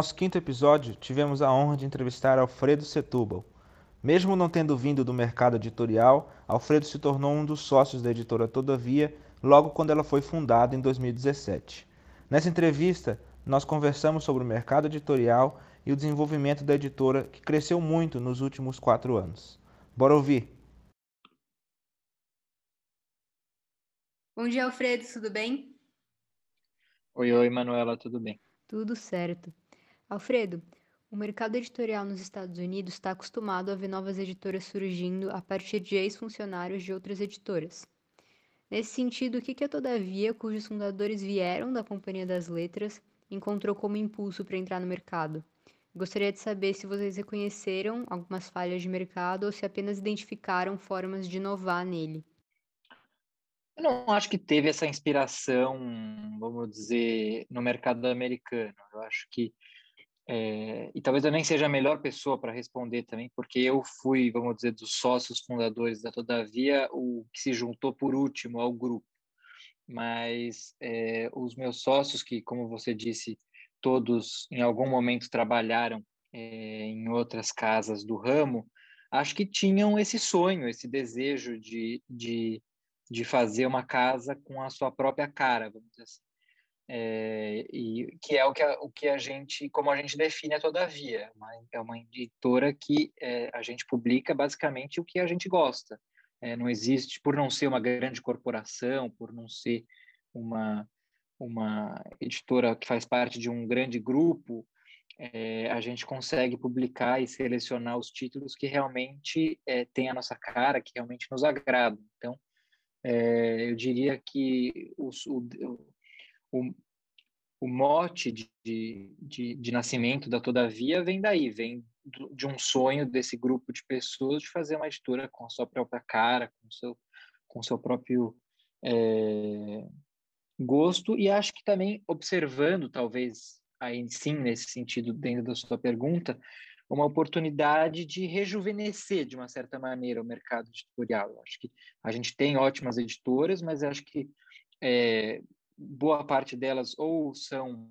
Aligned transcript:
nosso 0.00 0.14
quinto 0.14 0.38
episódio, 0.38 0.94
tivemos 0.94 1.42
a 1.42 1.52
honra 1.52 1.76
de 1.76 1.84
entrevistar 1.84 2.38
Alfredo 2.38 2.86
Setúbal. 2.86 3.44
Mesmo 4.02 4.34
não 4.34 4.48
tendo 4.48 4.74
vindo 4.74 5.04
do 5.04 5.12
mercado 5.12 5.56
editorial, 5.56 6.32
Alfredo 6.48 6.86
se 6.86 6.98
tornou 6.98 7.34
um 7.34 7.44
dos 7.44 7.60
sócios 7.60 8.00
da 8.00 8.10
editora 8.10 8.48
Todavia 8.48 9.14
logo 9.42 9.68
quando 9.68 9.90
ela 9.90 10.02
foi 10.02 10.22
fundada 10.22 10.74
em 10.74 10.80
2017. 10.80 11.86
Nessa 12.30 12.48
entrevista, 12.48 13.20
nós 13.44 13.62
conversamos 13.62 14.24
sobre 14.24 14.42
o 14.42 14.46
mercado 14.46 14.86
editorial 14.86 15.60
e 15.84 15.92
o 15.92 15.96
desenvolvimento 15.96 16.64
da 16.64 16.76
editora, 16.76 17.24
que 17.24 17.42
cresceu 17.42 17.78
muito 17.78 18.18
nos 18.18 18.40
últimos 18.40 18.78
quatro 18.78 19.18
anos. 19.18 19.60
Bora 19.94 20.14
ouvir! 20.14 20.48
Bom 24.34 24.48
dia, 24.48 24.64
Alfredo, 24.64 25.04
tudo 25.12 25.30
bem? 25.30 25.78
Oi, 27.12 27.30
oi, 27.30 27.50
Manuela, 27.50 27.98
tudo 27.98 28.18
bem? 28.18 28.40
Tudo 28.66 28.96
certo. 28.96 29.52
Alfredo, 30.10 30.60
o 31.08 31.16
mercado 31.16 31.54
editorial 31.54 32.04
nos 32.04 32.20
Estados 32.20 32.58
Unidos 32.58 32.94
está 32.94 33.12
acostumado 33.12 33.70
a 33.70 33.76
ver 33.76 33.86
novas 33.86 34.18
editoras 34.18 34.64
surgindo 34.64 35.30
a 35.30 35.40
partir 35.40 35.78
de 35.78 35.94
ex-funcionários 35.94 36.82
de 36.82 36.92
outras 36.92 37.20
editoras. 37.20 37.86
Nesse 38.68 38.90
sentido, 38.90 39.38
o 39.38 39.40
que, 39.40 39.62
a 39.62 39.68
Todavia, 39.68 40.34
cujos 40.34 40.66
fundadores 40.66 41.22
vieram 41.22 41.72
da 41.72 41.84
Companhia 41.84 42.26
das 42.26 42.48
Letras, 42.48 43.00
encontrou 43.30 43.72
como 43.72 43.96
impulso 43.96 44.44
para 44.44 44.56
entrar 44.56 44.80
no 44.80 44.86
mercado? 44.88 45.44
Gostaria 45.94 46.32
de 46.32 46.40
saber 46.40 46.74
se 46.74 46.88
vocês 46.88 47.16
reconheceram 47.16 48.04
algumas 48.10 48.50
falhas 48.50 48.82
de 48.82 48.88
mercado 48.88 49.44
ou 49.44 49.52
se 49.52 49.64
apenas 49.64 49.98
identificaram 49.98 50.76
formas 50.76 51.28
de 51.28 51.36
inovar 51.36 51.86
nele. 51.86 52.24
Eu 53.76 53.84
não 53.84 54.10
acho 54.10 54.28
que 54.28 54.38
teve 54.38 54.68
essa 54.68 54.86
inspiração, 54.86 55.78
vamos 56.40 56.68
dizer, 56.68 57.46
no 57.48 57.62
mercado 57.62 58.08
americano. 58.08 58.74
Eu 58.92 59.02
acho 59.02 59.28
que 59.30 59.54
é, 60.32 60.92
e 60.94 61.00
talvez 61.00 61.24
eu 61.24 61.32
nem 61.32 61.42
seja 61.42 61.66
a 61.66 61.68
melhor 61.68 62.00
pessoa 62.00 62.38
para 62.38 62.52
responder 62.52 63.02
também, 63.02 63.28
porque 63.34 63.58
eu 63.58 63.82
fui, 63.82 64.30
vamos 64.30 64.54
dizer, 64.54 64.70
dos 64.70 64.92
sócios 64.92 65.40
fundadores 65.40 66.00
da 66.02 66.12
Todavia, 66.12 66.88
o 66.92 67.26
que 67.32 67.40
se 67.40 67.52
juntou 67.52 67.92
por 67.92 68.14
último 68.14 68.60
ao 68.60 68.72
grupo. 68.72 69.04
Mas 69.88 70.72
é, 70.80 71.28
os 71.34 71.56
meus 71.56 71.82
sócios, 71.82 72.22
que, 72.22 72.40
como 72.40 72.68
você 72.68 72.94
disse, 72.94 73.36
todos 73.80 74.46
em 74.52 74.62
algum 74.62 74.88
momento 74.88 75.28
trabalharam 75.28 76.00
é, 76.32 76.84
em 76.84 77.08
outras 77.08 77.50
casas 77.50 78.04
do 78.04 78.14
ramo, 78.14 78.70
acho 79.10 79.34
que 79.34 79.44
tinham 79.44 79.98
esse 79.98 80.16
sonho, 80.16 80.68
esse 80.68 80.86
desejo 80.86 81.58
de, 81.58 82.00
de, 82.08 82.62
de 83.10 83.24
fazer 83.24 83.66
uma 83.66 83.82
casa 83.82 84.36
com 84.36 84.62
a 84.62 84.70
sua 84.70 84.92
própria 84.92 85.26
cara, 85.26 85.70
vamos 85.70 85.90
dizer 85.90 86.04
assim. 86.04 86.29
É, 86.92 87.64
e 87.72 88.18
que 88.20 88.36
é 88.36 88.44
o 88.44 88.52
que, 88.52 88.62
a, 88.64 88.72
o 88.80 88.90
que 88.90 89.06
a 89.06 89.16
gente, 89.16 89.70
como 89.70 89.92
a 89.92 89.96
gente 89.96 90.16
define 90.16 90.54
a 90.54 90.60
Todavia, 90.60 91.30
uma, 91.36 91.48
é 91.70 91.80
uma 91.80 91.96
editora 91.96 92.74
que 92.74 93.12
é, 93.20 93.48
a 93.54 93.62
gente 93.62 93.86
publica 93.86 94.34
basicamente 94.34 95.00
o 95.00 95.04
que 95.04 95.20
a 95.20 95.26
gente 95.26 95.48
gosta. 95.48 96.00
É, 96.40 96.56
não 96.56 96.68
existe, 96.68 97.20
por 97.20 97.36
não 97.36 97.48
ser 97.48 97.68
uma 97.68 97.78
grande 97.78 98.20
corporação, 98.20 99.08
por 99.08 99.32
não 99.32 99.48
ser 99.48 99.84
uma, 100.34 100.84
uma 101.38 101.94
editora 102.20 102.74
que 102.74 102.88
faz 102.88 103.04
parte 103.04 103.38
de 103.38 103.48
um 103.48 103.68
grande 103.68 104.00
grupo, 104.00 104.66
é, 105.16 105.70
a 105.70 105.80
gente 105.80 106.04
consegue 106.04 106.56
publicar 106.56 107.22
e 107.22 107.28
selecionar 107.28 107.98
os 107.98 108.10
títulos 108.10 108.56
que 108.56 108.66
realmente 108.66 109.60
é, 109.64 109.84
têm 109.84 110.08
a 110.08 110.14
nossa 110.14 110.34
cara, 110.34 110.80
que 110.80 110.90
realmente 110.96 111.28
nos 111.30 111.44
agradam. 111.44 112.02
Então, 112.16 112.36
é, 113.04 113.70
eu 113.70 113.76
diria 113.76 114.20
que 114.26 114.92
os, 114.98 115.24
o, 115.26 115.46
o, 116.52 116.74
o 117.60 117.68
mote 117.68 118.32
de, 118.32 118.50
de, 118.64 119.54
de, 119.54 119.72
nascimento 119.72 120.30
da 120.30 120.40
Todavia 120.40 121.02
vem 121.02 121.20
daí, 121.20 121.50
vem 121.50 121.84
de 122.32 122.46
um 122.46 122.58
sonho 122.58 123.08
desse 123.08 123.36
grupo 123.36 123.72
de 123.72 123.84
pessoas 123.84 124.42
de 124.42 124.48
fazer 124.48 124.76
uma 124.76 124.86
editora 124.86 125.28
com 125.28 125.44
a 125.44 125.50
sua 125.50 125.66
própria 125.66 126.00
cara, 126.00 126.50
com 126.60 126.70
seu, 126.70 126.98
com 127.46 127.62
seu 127.62 127.78
próprio 127.78 128.34
é, 128.82 129.86
gosto, 130.58 131.16
e 131.18 131.28
acho 131.28 131.52
que 131.52 131.64
também 131.64 132.02
observando, 132.08 132.88
talvez, 132.88 133.60
aí 133.78 134.06
sim, 134.10 134.34
nesse 134.34 134.70
sentido, 134.70 135.12
dentro 135.12 135.44
da 135.44 135.54
sua 135.54 135.78
pergunta, 135.78 136.38
uma 136.88 137.04
oportunidade 137.04 138.04
de 138.04 138.26
rejuvenescer, 138.26 139.24
de 139.24 139.36
uma 139.36 139.48
certa 139.48 139.78
maneira, 139.78 140.20
o 140.20 140.24
mercado 140.24 140.68
editorial. 140.68 141.40
Acho 141.46 141.60
que 141.60 141.70
a 142.02 142.10
gente 142.10 142.36
tem 142.36 142.56
ótimas 142.56 142.98
editoras, 142.98 143.62
mas 143.62 143.82
acho 143.84 144.04
que 144.04 144.28
é, 144.82 145.40
boa 145.80 146.24
parte 146.24 146.56
delas 146.56 146.94
ou 146.98 147.34
são 147.34 147.90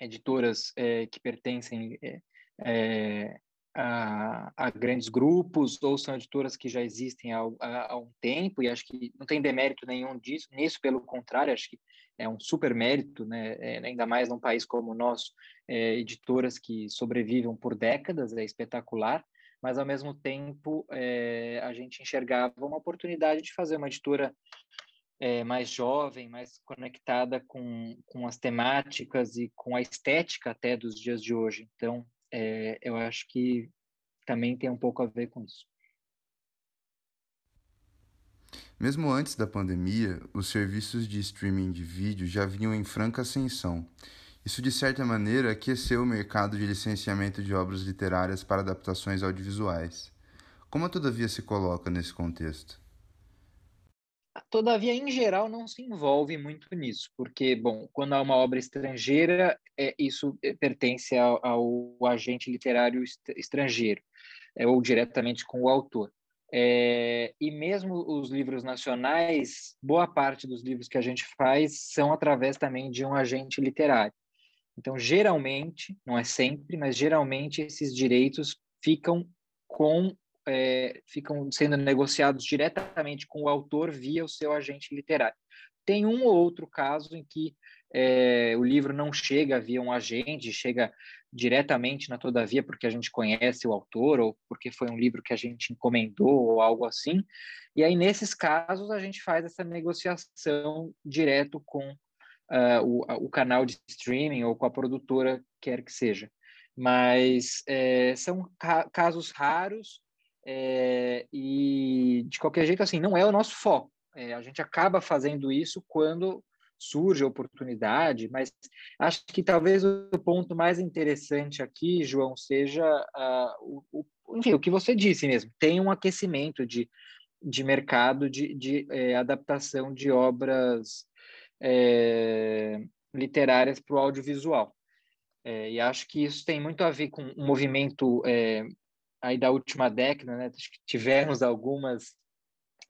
editoras 0.00 0.72
é, 0.76 1.06
que 1.06 1.18
pertencem 1.18 1.98
é, 2.02 2.20
é, 2.62 3.40
a, 3.74 4.52
a, 4.56 4.70
grandes 4.70 5.08
grupos 5.08 5.82
ou 5.82 5.96
são 5.96 6.14
editoras 6.14 6.56
que 6.56 6.68
já 6.68 6.82
existem 6.82 7.32
há, 7.32 7.40
há, 7.60 7.92
há, 7.92 7.98
um 7.98 8.10
tempo 8.20 8.62
e 8.62 8.68
acho 8.68 8.84
que 8.84 9.12
não 9.18 9.26
tem 9.26 9.40
demérito 9.40 9.86
nenhum 9.86 10.18
disso. 10.18 10.48
Nisso 10.52 10.78
pelo 10.80 11.00
contrário 11.00 11.52
acho 11.52 11.70
que 11.70 11.78
é 12.18 12.28
um 12.28 12.38
super 12.38 12.74
mérito 12.74 13.24
né? 13.24 13.56
É, 13.58 13.78
ainda 13.78 14.06
mais 14.06 14.28
num 14.28 14.38
país 14.38 14.64
como 14.64 14.90
o 14.90 14.94
nosso 14.94 15.32
é, 15.68 15.94
editoras 15.94 16.58
que 16.58 16.88
sobrevivem 16.90 17.54
por 17.56 17.74
décadas 17.74 18.36
é 18.36 18.44
espetacular 18.44 19.24
mas 19.62 19.78
ao 19.78 19.86
mesmo 19.86 20.14
tempo 20.14 20.86
é, 20.90 21.60
a 21.62 21.72
gente 21.72 22.02
enxergava 22.02 22.54
uma 22.58 22.78
oportunidade 22.78 23.42
de 23.42 23.52
fazer 23.52 23.76
uma 23.76 23.88
editora 23.88 24.34
é, 25.20 25.44
mais 25.44 25.68
jovem, 25.68 26.30
mais 26.30 26.58
conectada 26.64 27.38
com, 27.46 27.94
com 28.06 28.26
as 28.26 28.38
temáticas 28.38 29.36
e 29.36 29.52
com 29.54 29.76
a 29.76 29.82
estética 29.82 30.50
até 30.50 30.76
dos 30.76 30.98
dias 30.98 31.22
de 31.22 31.34
hoje. 31.34 31.68
Então, 31.76 32.06
é, 32.32 32.78
eu 32.82 32.96
acho 32.96 33.26
que 33.28 33.70
também 34.26 34.56
tem 34.56 34.70
um 34.70 34.78
pouco 34.78 35.02
a 35.02 35.06
ver 35.06 35.28
com 35.28 35.44
isso. 35.44 35.68
Mesmo 38.78 39.10
antes 39.10 39.34
da 39.34 39.46
pandemia, 39.46 40.22
os 40.32 40.48
serviços 40.48 41.06
de 41.06 41.20
streaming 41.20 41.70
de 41.70 41.84
vídeo 41.84 42.26
já 42.26 42.46
vinham 42.46 42.74
em 42.74 42.82
franca 42.82 43.20
ascensão. 43.20 43.86
Isso, 44.42 44.62
de 44.62 44.72
certa 44.72 45.04
maneira, 45.04 45.52
aqueceu 45.52 46.02
o 46.02 46.06
mercado 46.06 46.56
de 46.56 46.64
licenciamento 46.64 47.42
de 47.42 47.54
obras 47.54 47.82
literárias 47.82 48.42
para 48.42 48.62
adaptações 48.62 49.22
audiovisuais. 49.22 50.10
Como 50.70 50.86
a 50.86 50.88
Todavia 50.88 51.28
se 51.28 51.42
coloca 51.42 51.90
nesse 51.90 52.14
contexto? 52.14 52.79
Todavia, 54.48 54.94
em 54.94 55.10
geral, 55.10 55.48
não 55.48 55.66
se 55.66 55.82
envolve 55.82 56.38
muito 56.38 56.72
nisso, 56.74 57.10
porque, 57.16 57.56
bom, 57.56 57.88
quando 57.92 58.12
há 58.12 58.22
uma 58.22 58.36
obra 58.36 58.58
estrangeira, 58.58 59.58
é, 59.76 59.94
isso 59.98 60.38
é, 60.42 60.54
pertence 60.54 61.16
ao, 61.16 61.44
ao 61.44 62.06
agente 62.06 62.50
literário 62.50 63.02
estrangeiro, 63.36 64.00
é, 64.56 64.66
ou 64.66 64.80
diretamente 64.80 65.44
com 65.44 65.62
o 65.62 65.68
autor. 65.68 66.12
É, 66.52 67.32
e 67.40 67.50
mesmo 67.50 67.94
os 67.94 68.30
livros 68.30 68.62
nacionais, 68.62 69.76
boa 69.82 70.06
parte 70.06 70.46
dos 70.46 70.62
livros 70.62 70.88
que 70.88 70.98
a 70.98 71.02
gente 71.02 71.24
faz 71.36 71.92
são 71.92 72.12
através 72.12 72.56
também 72.56 72.90
de 72.90 73.04
um 73.04 73.14
agente 73.14 73.60
literário. 73.60 74.14
Então, 74.76 74.96
geralmente, 74.96 75.96
não 76.06 76.18
é 76.18 76.24
sempre, 76.24 76.76
mas 76.76 76.96
geralmente 76.96 77.62
esses 77.62 77.94
direitos 77.94 78.56
ficam 78.82 79.28
com 79.68 80.16
é, 80.50 81.00
ficam 81.06 81.50
sendo 81.52 81.76
negociados 81.76 82.44
diretamente 82.44 83.26
com 83.26 83.42
o 83.42 83.48
autor 83.48 83.92
via 83.92 84.24
o 84.24 84.28
seu 84.28 84.52
agente 84.52 84.92
literário. 84.94 85.36
Tem 85.86 86.04
um 86.04 86.24
ou 86.24 86.34
outro 86.34 86.66
caso 86.66 87.14
em 87.14 87.24
que 87.24 87.54
é, 87.94 88.54
o 88.56 88.64
livro 88.64 88.92
não 88.92 89.12
chega 89.12 89.60
via 89.60 89.80
um 89.80 89.92
agente, 89.92 90.52
chega 90.52 90.92
diretamente 91.32 92.10
na 92.10 92.18
Todavia 92.18 92.62
porque 92.62 92.86
a 92.86 92.90
gente 92.90 93.10
conhece 93.10 93.66
o 93.66 93.72
autor 93.72 94.18
ou 94.18 94.36
porque 94.48 94.72
foi 94.72 94.90
um 94.90 94.98
livro 94.98 95.22
que 95.22 95.32
a 95.32 95.36
gente 95.36 95.72
encomendou 95.72 96.28
ou 96.28 96.60
algo 96.60 96.84
assim. 96.84 97.22
E 97.76 97.84
aí, 97.84 97.94
nesses 97.94 98.34
casos, 98.34 98.90
a 98.90 98.98
gente 98.98 99.22
faz 99.22 99.44
essa 99.44 99.62
negociação 99.62 100.92
direto 101.04 101.62
com 101.64 101.88
uh, 101.90 102.82
o, 102.84 103.26
o, 103.26 103.30
canal 103.30 103.64
de 103.64 103.78
streaming 103.88 104.42
ou 104.42 104.56
com 104.56 104.66
a 104.66 104.70
produtora, 104.70 105.40
quer 105.60 105.82
que 105.84 105.92
seja. 105.92 106.28
Mas 106.76 107.62
é, 107.68 108.16
são 108.16 108.50
ca 108.58 108.88
casos 108.90 109.30
raros 109.30 110.00
é, 110.46 111.26
e, 111.32 112.24
de 112.28 112.38
qualquer 112.38 112.66
jeito, 112.66 112.82
assim, 112.82 113.00
não 113.00 113.16
é 113.16 113.24
o 113.24 113.32
nosso 113.32 113.54
foco. 113.54 113.90
É, 114.14 114.34
a 114.34 114.42
gente 114.42 114.60
acaba 114.60 115.00
fazendo 115.00 115.52
isso 115.52 115.82
quando 115.86 116.42
surge 116.78 117.22
a 117.22 117.26
oportunidade, 117.26 118.28
mas 118.30 118.50
acho 118.98 119.22
que 119.26 119.42
talvez 119.42 119.84
o 119.84 120.08
ponto 120.24 120.56
mais 120.56 120.78
interessante 120.78 121.62
aqui, 121.62 122.02
João, 122.02 122.34
seja 122.36 122.84
uh, 123.16 123.82
o, 123.92 124.04
o, 124.26 124.36
enfim, 124.38 124.54
o 124.54 124.58
que 124.58 124.70
você 124.70 124.94
disse 124.94 125.28
mesmo. 125.28 125.50
Tem 125.58 125.78
um 125.78 125.90
aquecimento 125.90 126.64
de, 126.66 126.88
de 127.42 127.62
mercado 127.62 128.30
de, 128.30 128.54
de 128.54 128.86
é, 128.90 129.14
adaptação 129.14 129.92
de 129.92 130.10
obras 130.10 131.04
é, 131.60 132.80
literárias 133.14 133.78
para 133.78 133.96
o 133.96 133.98
audiovisual. 133.98 134.74
É, 135.44 135.70
e 135.70 135.80
acho 135.80 136.08
que 136.08 136.24
isso 136.24 136.44
tem 136.44 136.60
muito 136.60 136.82
a 136.82 136.90
ver 136.90 137.08
com 137.08 137.22
um 137.22 137.46
movimento 137.46 138.22
é, 138.26 138.64
aí 139.22 139.38
da 139.38 139.50
última 139.50 139.88
década, 139.88 140.36
né, 140.36 140.50
tivemos 140.86 141.42
algumas 141.42 142.14